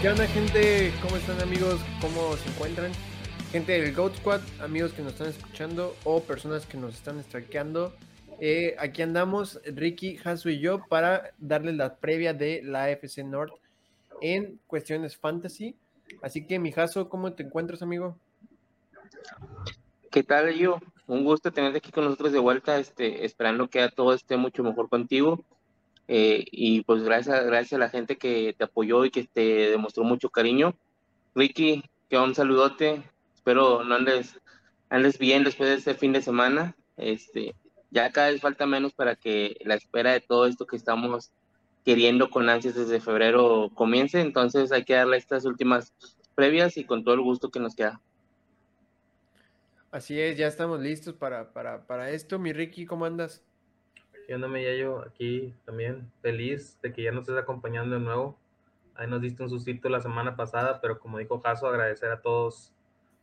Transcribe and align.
¿Qué 0.00 0.08
onda, 0.08 0.28
gente? 0.28 0.92
¿Cómo 1.02 1.16
están, 1.16 1.40
amigos? 1.42 1.80
¿Cómo 2.00 2.36
se 2.36 2.48
encuentran? 2.50 2.92
Gente 3.50 3.72
del 3.72 3.92
Goat 3.92 4.14
Squad, 4.14 4.40
amigos 4.60 4.92
que 4.92 5.02
nos 5.02 5.14
están 5.14 5.30
escuchando 5.30 5.96
o 6.04 6.22
personas 6.22 6.66
que 6.66 6.76
nos 6.76 6.94
están 6.94 7.20
strikeando. 7.24 7.92
Eh, 8.38 8.76
aquí 8.78 9.02
andamos, 9.02 9.60
Ricky, 9.64 10.16
Hasu 10.22 10.50
y 10.50 10.60
yo, 10.60 10.86
para 10.88 11.32
darles 11.38 11.74
la 11.74 11.96
previa 11.96 12.32
de 12.32 12.62
la 12.62 12.88
FC 12.90 13.24
North 13.24 13.52
en 14.20 14.60
cuestiones 14.68 15.16
fantasy. 15.16 15.74
Así 16.22 16.46
que, 16.46 16.60
mi 16.60 16.72
Hasu, 16.72 17.08
¿cómo 17.08 17.32
te 17.32 17.42
encuentras, 17.42 17.82
amigo? 17.82 18.16
¿Qué 20.12 20.22
tal, 20.22 20.54
yo? 20.54 20.78
Un 21.08 21.24
gusto 21.24 21.50
tenerte 21.50 21.78
aquí 21.78 21.90
con 21.90 22.04
nosotros 22.04 22.30
de 22.30 22.38
vuelta, 22.38 22.78
este, 22.78 23.24
esperando 23.24 23.68
que 23.68 23.88
todo 23.88 24.14
esté 24.14 24.36
mucho 24.36 24.62
mejor 24.62 24.88
contigo. 24.88 25.44
Eh, 26.08 26.44
y 26.50 26.82
pues 26.82 27.02
gracias, 27.02 27.44
gracias 27.44 27.74
a 27.74 27.78
la 27.78 27.90
gente 27.90 28.16
que 28.16 28.54
te 28.56 28.64
apoyó 28.64 29.04
y 29.04 29.10
que 29.10 29.24
te 29.24 29.70
demostró 29.70 30.04
mucho 30.04 30.30
cariño. 30.30 30.74
Ricky, 31.34 31.84
que 32.08 32.18
un 32.18 32.34
saludote. 32.34 33.02
Espero 33.34 33.84
no 33.84 33.94
andes, 33.94 34.40
andes 34.88 35.18
bien 35.18 35.44
después 35.44 35.68
de 35.68 35.76
este 35.76 35.94
fin 35.94 36.12
de 36.12 36.22
semana. 36.22 36.74
Este, 36.96 37.54
ya 37.90 38.10
cada 38.10 38.30
vez 38.30 38.40
falta 38.40 38.66
menos 38.66 38.94
para 38.94 39.16
que 39.16 39.56
la 39.64 39.74
espera 39.74 40.12
de 40.12 40.20
todo 40.20 40.46
esto 40.46 40.66
que 40.66 40.76
estamos 40.76 41.30
queriendo 41.84 42.30
con 42.30 42.48
ansias 42.48 42.74
desde 42.74 43.00
febrero 43.00 43.70
comience. 43.74 44.20
Entonces 44.20 44.72
hay 44.72 44.84
que 44.84 44.94
darle 44.94 45.18
estas 45.18 45.44
últimas 45.44 45.92
previas 46.34 46.76
y 46.78 46.84
con 46.84 47.04
todo 47.04 47.14
el 47.14 47.20
gusto 47.20 47.50
que 47.50 47.60
nos 47.60 47.74
queda. 47.74 48.00
Así 49.90 50.20
es, 50.20 50.36
ya 50.36 50.46
estamos 50.46 50.80
listos 50.80 51.14
para, 51.14 51.52
para, 51.52 51.86
para 51.86 52.10
esto. 52.10 52.38
Mi 52.38 52.52
Ricky, 52.52 52.84
¿cómo 52.84 53.06
andas? 53.06 53.42
¿Qué 54.28 54.34
onda, 54.34 54.46
yo 54.74 55.00
Aquí 55.06 55.54
también 55.64 56.12
feliz 56.20 56.78
de 56.82 56.92
que 56.92 57.02
ya 57.02 57.12
nos 57.12 57.22
estés 57.22 57.38
acompañando 57.38 57.94
de 57.94 58.02
nuevo. 58.02 58.38
Ahí 58.94 59.08
nos 59.08 59.22
diste 59.22 59.42
un 59.42 59.48
sustito 59.48 59.88
la 59.88 60.02
semana 60.02 60.36
pasada, 60.36 60.82
pero 60.82 60.98
como 60.98 61.16
dijo 61.16 61.40
Jaso, 61.40 61.66
agradecer 61.66 62.10
a 62.10 62.20
todos, 62.20 62.74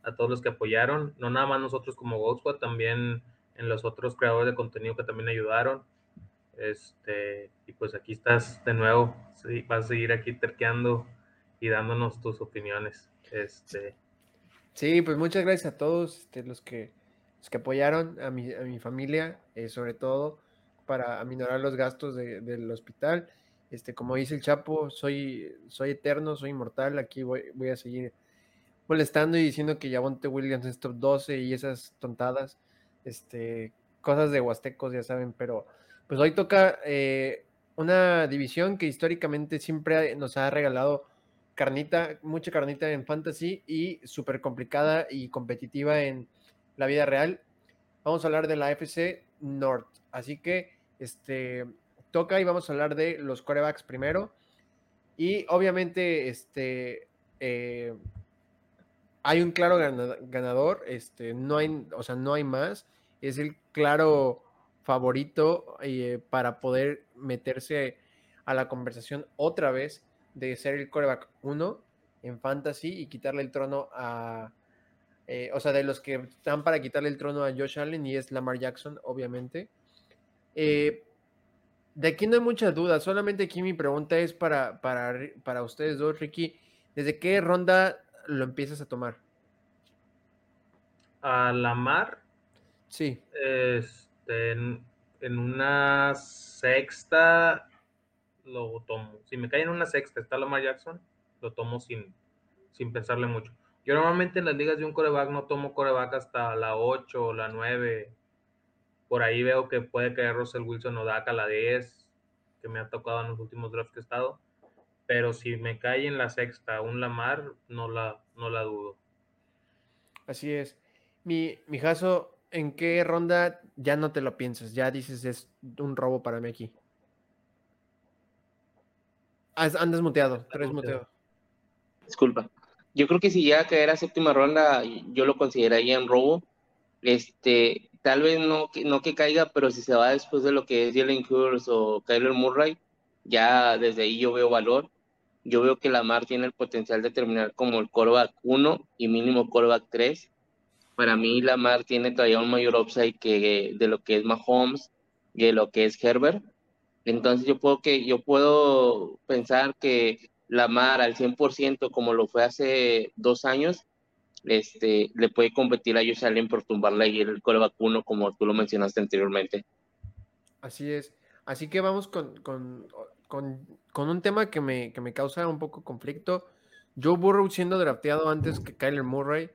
a 0.02 0.16
todos 0.16 0.28
los 0.28 0.42
que 0.42 0.48
apoyaron, 0.48 1.14
no 1.18 1.30
nada 1.30 1.46
más 1.46 1.60
nosotros 1.60 1.94
como 1.94 2.18
Gold 2.18 2.58
también 2.58 3.22
en 3.54 3.68
los 3.68 3.84
otros 3.84 4.16
creadores 4.16 4.50
de 4.50 4.56
contenido 4.56 4.96
que 4.96 5.04
también 5.04 5.28
ayudaron. 5.28 5.84
Este, 6.56 7.52
y 7.68 7.72
pues 7.74 7.94
aquí 7.94 8.14
estás 8.14 8.64
de 8.64 8.74
nuevo, 8.74 9.14
sí, 9.36 9.62
vas 9.62 9.84
a 9.84 9.88
seguir 9.88 10.10
aquí 10.10 10.32
terqueando 10.32 11.06
y 11.60 11.68
dándonos 11.68 12.20
tus 12.20 12.40
opiniones. 12.40 13.12
Este. 13.30 13.94
Sí, 14.72 15.02
pues 15.02 15.16
muchas 15.16 15.44
gracias 15.44 15.72
a 15.72 15.78
todos 15.78 16.18
este, 16.18 16.42
los, 16.42 16.60
que, 16.60 16.90
los 17.38 17.48
que 17.48 17.58
apoyaron, 17.58 18.20
a 18.20 18.32
mi, 18.32 18.52
a 18.52 18.62
mi 18.62 18.80
familia, 18.80 19.38
eh, 19.54 19.68
sobre 19.68 19.94
todo 19.94 20.44
para 20.86 21.20
aminorar 21.20 21.60
los 21.60 21.76
gastos 21.76 22.16
del 22.16 22.70
hospital. 22.70 23.28
Este, 23.70 23.94
como 23.94 24.14
dice 24.14 24.36
el 24.36 24.42
Chapo, 24.42 24.90
soy, 24.90 25.52
soy 25.68 25.90
eterno, 25.90 26.36
soy 26.36 26.50
inmortal, 26.50 26.98
aquí 26.98 27.22
voy, 27.22 27.44
voy 27.54 27.70
a 27.70 27.76
seguir 27.76 28.12
molestando 28.88 29.36
y 29.36 29.42
diciendo 29.42 29.78
que 29.78 29.90
Yavonte 29.90 30.28
Williams 30.28 30.66
es 30.66 30.78
top 30.78 30.94
12 30.96 31.38
y 31.38 31.52
esas 31.52 31.94
tontadas, 31.98 32.58
este, 33.04 33.72
cosas 34.00 34.30
de 34.30 34.40
huastecos, 34.40 34.92
ya 34.92 35.02
saben, 35.02 35.32
pero 35.32 35.66
pues 36.06 36.20
hoy 36.20 36.30
toca 36.32 36.78
eh, 36.84 37.44
una 37.74 38.28
división 38.28 38.78
que 38.78 38.86
históricamente 38.86 39.58
siempre 39.58 40.14
nos 40.14 40.36
ha 40.36 40.48
regalado 40.50 41.04
carnita, 41.54 42.18
mucha 42.22 42.52
carnita 42.52 42.90
en 42.90 43.04
fantasy 43.04 43.64
y 43.66 44.00
súper 44.04 44.40
complicada 44.40 45.06
y 45.10 45.28
competitiva 45.28 46.02
en 46.02 46.28
la 46.76 46.86
vida 46.86 47.06
real. 47.06 47.40
Vamos 48.04 48.24
a 48.24 48.28
hablar 48.28 48.46
de 48.46 48.56
la 48.56 48.70
FC 48.70 49.24
North. 49.40 49.88
Así 50.12 50.38
que 50.38 50.75
este, 50.98 51.66
toca 52.10 52.40
y 52.40 52.44
vamos 52.44 52.68
a 52.68 52.72
hablar 52.72 52.94
de 52.94 53.18
los 53.18 53.42
corebacks 53.42 53.82
primero. 53.82 54.32
Y 55.16 55.46
obviamente, 55.48 56.28
este, 56.28 57.08
eh, 57.40 57.94
hay 59.22 59.42
un 59.42 59.52
claro 59.52 59.78
ganador, 59.78 60.84
este, 60.86 61.34
no 61.34 61.56
hay, 61.56 61.86
o 61.96 62.02
sea, 62.02 62.14
no 62.14 62.34
hay 62.34 62.44
más. 62.44 62.86
Es 63.20 63.38
el 63.38 63.56
claro 63.72 64.42
favorito 64.82 65.76
eh, 65.80 66.20
para 66.30 66.60
poder 66.60 67.06
meterse 67.16 67.98
a 68.44 68.54
la 68.54 68.68
conversación 68.68 69.26
otra 69.36 69.72
vez 69.72 70.04
de 70.34 70.54
ser 70.54 70.74
el 70.74 70.90
coreback 70.90 71.28
1 71.42 71.80
en 72.22 72.38
fantasy 72.40 73.00
y 73.00 73.06
quitarle 73.06 73.42
el 73.42 73.50
trono 73.50 73.88
a, 73.92 74.52
eh, 75.26 75.50
o 75.52 75.60
sea, 75.60 75.72
de 75.72 75.82
los 75.82 76.00
que 76.00 76.14
están 76.14 76.62
para 76.62 76.80
quitarle 76.80 77.08
el 77.08 77.18
trono 77.18 77.42
a 77.42 77.50
Josh 77.50 77.80
Allen 77.80 78.06
y 78.06 78.16
es 78.16 78.30
Lamar 78.30 78.58
Jackson, 78.58 79.00
obviamente. 79.02 79.68
Eh, 80.56 81.04
de 81.94 82.08
aquí 82.08 82.26
no 82.26 82.34
hay 82.34 82.40
muchas 82.40 82.74
dudas, 82.74 83.04
solamente 83.04 83.44
aquí 83.44 83.62
mi 83.62 83.72
pregunta 83.72 84.18
es 84.18 84.32
para, 84.32 84.80
para, 84.80 85.18
para 85.44 85.62
ustedes 85.62 85.98
dos, 85.98 86.18
Ricky. 86.18 86.58
¿Desde 86.94 87.18
qué 87.18 87.40
ronda 87.40 88.02
lo 88.26 88.42
empiezas 88.42 88.80
a 88.80 88.86
tomar? 88.86 89.18
A 91.20 91.52
Lamar. 91.52 92.18
Sí. 92.88 93.20
Este, 93.32 94.52
en, 94.52 94.84
una 95.20 96.14
sexta 96.14 97.68
lo 98.44 98.82
tomo. 98.86 99.20
Si 99.24 99.36
me 99.36 99.48
cae 99.48 99.62
en 99.62 99.68
una 99.68 99.86
sexta, 99.86 100.20
está 100.20 100.38
Lamar 100.38 100.62
Jackson, 100.62 101.00
lo 101.42 101.52
tomo 101.52 101.80
sin, 101.80 102.14
sin 102.72 102.92
pensarle 102.92 103.26
mucho. 103.26 103.52
Yo 103.84 103.94
normalmente 103.94 104.38
en 104.38 104.46
las 104.46 104.56
ligas 104.56 104.78
de 104.78 104.84
un 104.84 104.92
coreback 104.92 105.30
no 105.30 105.44
tomo 105.44 105.74
coreback 105.74 106.14
hasta 106.14 106.56
la 106.56 106.76
8 106.76 107.26
o 107.26 107.32
la 107.32 107.48
9, 107.48 108.10
por 109.08 109.22
ahí 109.22 109.42
veo 109.42 109.68
que 109.68 109.80
puede 109.80 110.14
caer 110.14 110.34
Russell 110.34 110.62
Wilson 110.62 110.96
o 110.98 111.04
Daka 111.04 111.32
la 111.32 111.46
10, 111.46 112.06
que 112.62 112.68
me 112.68 112.78
ha 112.78 112.88
tocado 112.88 113.20
en 113.22 113.28
los 113.28 113.38
últimos 113.38 113.70
drafts 113.72 113.92
que 113.92 114.00
he 114.00 114.02
estado. 114.02 114.38
Pero 115.06 115.32
si 115.32 115.56
me 115.56 115.78
cae 115.78 116.06
en 116.06 116.18
la 116.18 116.28
sexta 116.30 116.80
un 116.80 117.00
Lamar, 117.00 117.52
no 117.68 117.88
la, 117.88 118.22
no 118.36 118.50
la 118.50 118.62
dudo. 118.62 118.96
Así 120.26 120.52
es. 120.52 120.76
Mi, 121.22 121.58
mi 121.68 121.78
Jaso, 121.78 122.36
¿en 122.50 122.72
qué 122.72 123.04
ronda 123.04 123.60
ya 123.76 123.96
no 123.96 124.12
te 124.12 124.20
lo 124.20 124.36
piensas? 124.36 124.74
Ya 124.74 124.90
dices 124.90 125.24
es 125.24 125.48
un 125.78 125.96
robo 125.96 126.22
para 126.22 126.40
mí 126.40 126.48
aquí. 126.48 126.72
Andas 129.54 130.02
muteado, 130.02 130.46
tres 130.50 130.70
muteado. 130.72 131.08
Disculpa. 132.04 132.50
Yo 132.94 133.06
creo 133.06 133.20
que 133.20 133.30
si 133.30 133.42
llega 133.42 133.60
a 133.60 133.66
caer 133.66 133.90
a 133.90 133.96
séptima 133.96 134.32
ronda, 134.32 134.82
yo 135.12 135.24
lo 135.24 135.36
consideraría 135.36 135.96
en 135.96 136.08
robo. 136.08 136.42
Este, 137.02 137.90
tal 138.06 138.22
vez 138.22 138.38
no, 138.38 138.70
no 138.84 139.02
que 139.02 139.16
caiga, 139.16 139.50
pero 139.52 139.72
si 139.72 139.82
se 139.82 139.92
va 139.96 140.10
después 140.10 140.44
de 140.44 140.52
lo 140.52 140.64
que 140.64 140.86
es 140.86 140.94
Jalen 140.94 141.26
Hurts 141.28 141.66
o 141.66 142.04
Kyler 142.06 142.34
Murray, 142.34 142.78
ya 143.24 143.78
desde 143.78 144.02
ahí 144.04 144.20
yo 144.20 144.32
veo 144.32 144.48
valor. 144.48 144.88
Yo 145.42 145.60
veo 145.60 145.74
que 145.74 145.90
Lamar 145.90 146.24
tiene 146.24 146.46
el 146.46 146.52
potencial 146.52 147.02
de 147.02 147.10
terminar 147.10 147.52
como 147.56 147.80
el 147.80 147.90
coreback 147.90 148.32
1 148.44 148.86
y 148.96 149.08
mínimo 149.08 149.50
coreback 149.50 149.86
3. 149.90 150.30
Para 150.94 151.16
mí 151.16 151.40
Lamar 151.40 151.82
tiene 151.82 152.12
todavía 152.12 152.38
un 152.38 152.48
mayor 152.48 152.76
upside 152.76 153.18
que 153.18 153.74
de 153.76 153.88
lo 153.88 153.98
que 154.04 154.18
es 154.18 154.24
Mahomes 154.24 154.92
de 155.34 155.52
lo 155.52 155.72
que 155.72 155.84
es 155.84 156.02
Herbert. 156.02 156.44
Entonces 157.04 157.44
yo 157.44 157.58
puedo, 157.58 157.80
que, 157.80 158.04
yo 158.04 158.20
puedo 158.20 159.18
pensar 159.26 159.74
que 159.80 160.30
Lamar 160.46 161.00
al 161.00 161.16
100% 161.16 161.90
como 161.90 162.12
lo 162.12 162.28
fue 162.28 162.44
hace 162.44 163.12
dos 163.16 163.44
años, 163.44 163.84
este, 164.46 165.10
le 165.14 165.28
puede 165.28 165.52
competir 165.52 165.96
a 165.96 166.00
Josh 166.00 166.24
Allen 166.24 166.48
por 166.48 166.62
tumbarle 166.62 167.08
y 167.08 167.20
el 167.20 167.42
core 167.42 167.58
vacuno, 167.58 168.02
como 168.02 168.34
tú 168.36 168.46
lo 168.46 168.54
mencionaste 168.54 169.00
anteriormente. 169.00 169.64
Así 170.60 170.90
es. 170.90 171.14
Así 171.44 171.68
que 171.68 171.80
vamos 171.80 172.08
con, 172.08 172.40
con, 172.42 172.88
un 173.94 174.22
tema 174.22 174.50
que 174.50 174.60
me, 174.60 174.92
que 174.92 175.00
me, 175.00 175.12
causa 175.12 175.46
un 175.46 175.58
poco 175.58 175.84
conflicto. 175.84 176.48
Joe 177.00 177.16
Burrow 177.16 177.48
siendo 177.50 177.78
drafteado 177.78 178.28
antes 178.28 178.58
que 178.58 178.76
Kyler 178.76 179.04
Murray, 179.04 179.50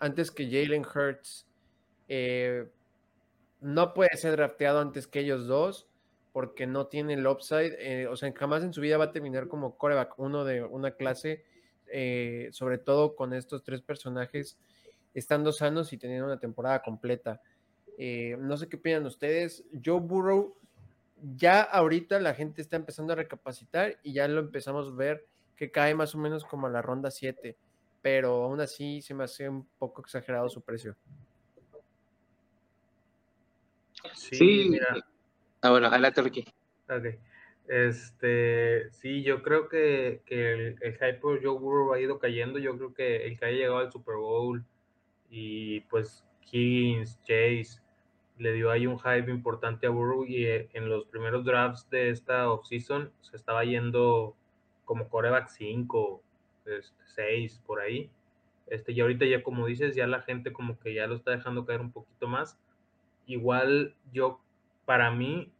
antes 0.00 0.30
que 0.30 0.44
Jalen 0.46 0.84
Hurts, 0.84 1.46
eh, 2.08 2.68
no 3.60 3.94
puede 3.94 4.16
ser 4.16 4.32
drafteado 4.32 4.80
antes 4.80 5.06
que 5.06 5.20
ellos 5.20 5.46
dos 5.46 5.86
porque 6.32 6.66
no 6.66 6.86
tiene 6.86 7.14
el 7.14 7.26
upside. 7.26 7.76
Eh, 7.78 8.06
o 8.08 8.16
sea, 8.16 8.32
jamás 8.34 8.62
en 8.62 8.72
su 8.72 8.80
vida 8.80 8.98
va 8.98 9.04
a 9.04 9.12
terminar 9.12 9.48
como 9.48 9.76
coreback 9.76 10.18
uno 10.18 10.44
de 10.44 10.62
una 10.62 10.92
clase 10.92 11.44
eh, 11.92 12.48
sobre 12.52 12.78
todo 12.78 13.14
con 13.14 13.34
estos 13.34 13.62
tres 13.62 13.82
personajes 13.82 14.58
estando 15.14 15.52
sanos 15.52 15.92
y 15.92 15.98
teniendo 15.98 16.26
una 16.26 16.40
temporada 16.40 16.82
completa. 16.82 17.40
Eh, 17.98 18.36
no 18.40 18.56
sé 18.56 18.68
qué 18.68 18.76
opinan 18.76 19.04
ustedes. 19.04 19.64
Joe 19.84 20.00
Burrow, 20.00 20.56
ya 21.36 21.60
ahorita 21.60 22.18
la 22.18 22.34
gente 22.34 22.62
está 22.62 22.76
empezando 22.76 23.12
a 23.12 23.16
recapacitar 23.16 23.98
y 24.02 24.14
ya 24.14 24.26
lo 24.26 24.40
empezamos 24.40 24.88
a 24.88 24.94
ver 24.94 25.26
que 25.54 25.70
cae 25.70 25.94
más 25.94 26.14
o 26.14 26.18
menos 26.18 26.44
como 26.44 26.66
a 26.66 26.70
la 26.70 26.82
ronda 26.82 27.10
7, 27.10 27.56
pero 28.00 28.44
aún 28.44 28.60
así 28.60 29.02
se 29.02 29.14
me 29.14 29.24
hace 29.24 29.48
un 29.48 29.66
poco 29.78 30.00
exagerado 30.00 30.48
su 30.48 30.62
precio. 30.62 30.96
Sí, 34.14 34.66
mira. 34.68 34.96
Ah, 35.60 35.70
bueno, 35.70 35.86
adelante, 35.86 36.22
Ricky. 36.22 36.44
Okay. 36.88 37.18
Este, 37.68 38.90
sí, 38.90 39.22
yo 39.22 39.42
creo 39.42 39.68
que, 39.68 40.22
el, 40.26 40.76
hype 40.80 41.14
por 41.14 41.42
Joe 41.42 41.58
Burrow 41.58 41.92
ha 41.92 42.00
ido 42.00 42.18
cayendo. 42.18 42.58
Yo 42.58 42.76
creo 42.76 42.94
que 42.94 43.26
el 43.26 43.38
que 43.38 43.44
haya 43.44 43.56
llegado 43.56 43.78
al 43.78 43.92
Super 43.92 44.16
Bowl 44.16 44.64
y 45.30 45.80
pues 45.82 46.24
Higgins, 46.50 47.20
Chase, 47.22 47.80
le 48.38 48.52
dio 48.52 48.70
ahí 48.70 48.86
un 48.86 48.98
hype 48.98 49.30
importante 49.30 49.86
a 49.86 49.90
Burrow 49.90 50.24
y 50.24 50.46
eh, 50.46 50.68
en 50.72 50.88
los 50.88 51.06
primeros 51.06 51.44
drafts 51.44 51.88
de 51.90 52.10
esta 52.10 52.50
offseason 52.50 53.12
se 53.20 53.36
estaba 53.36 53.64
yendo 53.64 54.36
como 54.84 55.08
coreback 55.08 55.48
5 55.48 56.22
este, 56.66 57.04
6 57.14 57.62
por 57.64 57.80
ahí. 57.80 58.10
Este, 58.66 58.92
y 58.92 59.00
ahorita 59.00 59.26
ya 59.26 59.42
como 59.42 59.66
dices, 59.66 59.94
ya 59.94 60.06
la 60.06 60.22
gente 60.22 60.52
como 60.52 60.78
que 60.78 60.94
ya 60.94 61.06
lo 61.06 61.14
está 61.14 61.30
dejando 61.30 61.64
caer 61.64 61.80
un 61.80 61.92
poquito 61.92 62.26
más. 62.26 62.58
Igual 63.26 63.94
yo, 64.12 64.40
para 64.84 65.10
mí, 65.10 65.52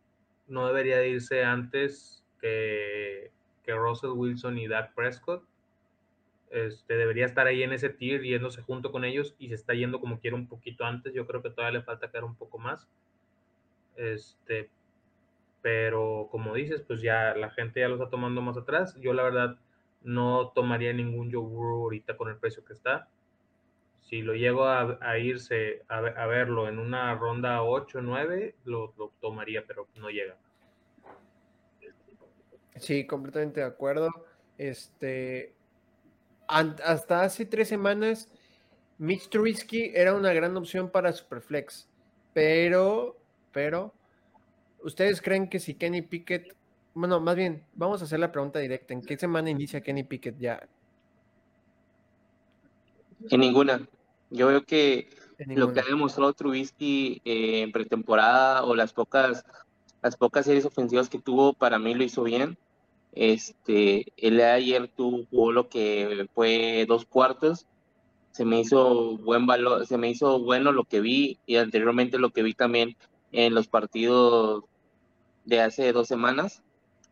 no 0.52 0.66
debería 0.66 1.04
irse 1.06 1.42
antes 1.44 2.22
que, 2.40 3.30
que 3.64 3.74
Russell 3.74 4.10
Wilson 4.10 4.58
y 4.58 4.68
Dak 4.68 4.94
Prescott. 4.94 5.42
Este, 6.50 6.94
debería 6.94 7.24
estar 7.24 7.46
ahí 7.46 7.62
en 7.62 7.72
ese 7.72 7.88
tier 7.88 8.20
yéndose 8.20 8.60
junto 8.60 8.92
con 8.92 9.04
ellos 9.04 9.34
y 9.38 9.48
se 9.48 9.54
está 9.54 9.72
yendo 9.72 9.98
como 10.00 10.20
quiera 10.20 10.36
un 10.36 10.46
poquito 10.46 10.84
antes. 10.84 11.14
Yo 11.14 11.26
creo 11.26 11.42
que 11.42 11.48
todavía 11.48 11.78
le 11.78 11.84
falta 11.84 12.10
caer 12.10 12.24
un 12.24 12.34
poco 12.34 12.58
más. 12.58 12.86
Este, 13.96 14.68
pero 15.62 16.28
como 16.30 16.52
dices, 16.52 16.82
pues 16.82 17.00
ya 17.00 17.34
la 17.34 17.48
gente 17.50 17.80
ya 17.80 17.88
lo 17.88 17.94
está 17.94 18.10
tomando 18.10 18.42
más 18.42 18.58
atrás. 18.58 18.94
Yo 19.00 19.14
la 19.14 19.22
verdad 19.22 19.56
no 20.02 20.48
tomaría 20.54 20.92
ningún 20.92 21.30
yogur 21.30 21.72
ahorita 21.72 22.18
con 22.18 22.28
el 22.28 22.36
precio 22.36 22.62
que 22.62 22.74
está. 22.74 23.08
Si 24.12 24.20
lo 24.20 24.34
llego 24.34 24.66
a, 24.66 25.18
irse 25.18 25.84
a, 25.88 26.26
verlo 26.26 26.68
en 26.68 26.78
una 26.78 27.14
ronda 27.14 27.62
8 27.62 27.96
o 27.96 28.02
9, 28.02 28.56
lo, 28.66 28.92
lo 28.98 29.10
tomaría, 29.22 29.64
pero 29.66 29.88
no 29.94 30.10
llega. 30.10 30.36
Sí, 32.76 33.06
completamente 33.06 33.60
de 33.60 33.66
acuerdo. 33.66 34.10
Este, 34.58 35.54
hasta 36.46 37.22
hace 37.22 37.46
tres 37.46 37.68
semanas, 37.68 38.28
Mitch 38.98 39.30
Trubisky 39.30 39.92
era 39.94 40.14
una 40.14 40.34
gran 40.34 40.54
opción 40.58 40.90
para 40.90 41.14
Superflex, 41.14 41.88
pero, 42.34 43.16
pero, 43.50 43.94
¿ustedes 44.82 45.22
creen 45.22 45.48
que 45.48 45.58
si 45.58 45.72
Kenny 45.72 46.02
Pickett, 46.02 46.54
bueno, 46.92 47.18
más 47.18 47.34
bien, 47.34 47.64
vamos 47.72 48.02
a 48.02 48.04
hacer 48.04 48.20
la 48.20 48.30
pregunta 48.30 48.58
directa, 48.58 48.92
¿en 48.92 49.00
qué 49.00 49.16
semana 49.16 49.48
inicia 49.48 49.80
Kenny 49.80 50.04
Pickett 50.04 50.36
ya? 50.38 50.68
En 53.30 53.40
ninguna. 53.40 53.88
Yo 54.32 54.48
veo 54.48 54.64
que 54.64 55.08
lo 55.46 55.72
que 55.72 55.80
ha 55.80 55.84
demostrado 55.84 56.32
Trubisky 56.32 57.20
eh, 57.24 57.62
en 57.62 57.72
pretemporada 57.72 58.64
o 58.64 58.74
las 58.74 58.92
pocas, 58.92 59.44
las 60.02 60.16
pocas 60.16 60.46
series 60.46 60.64
ofensivas 60.64 61.08
que 61.08 61.18
tuvo, 61.18 61.52
para 61.52 61.78
mí 61.78 61.94
lo 61.94 62.02
hizo 62.02 62.22
bien. 62.22 62.58
Este, 63.12 64.06
él 64.16 64.40
ayer 64.40 64.88
tuvo 64.88 65.52
lo 65.52 65.68
que 65.68 66.26
fue 66.34 66.86
dos 66.88 67.04
cuartos. 67.04 67.66
Se 68.30 68.46
me 68.46 68.60
hizo 68.60 69.18
buen 69.18 69.46
valor, 69.46 69.86
se 69.86 69.98
me 69.98 70.08
hizo 70.08 70.40
bueno 70.40 70.72
lo 70.72 70.84
que 70.84 71.00
vi 71.00 71.38
y 71.44 71.56
anteriormente 71.56 72.18
lo 72.18 72.30
que 72.30 72.42
vi 72.42 72.54
también 72.54 72.96
en 73.30 73.54
los 73.54 73.68
partidos 73.68 74.64
de 75.44 75.60
hace 75.60 75.92
dos 75.92 76.08
semanas. 76.08 76.62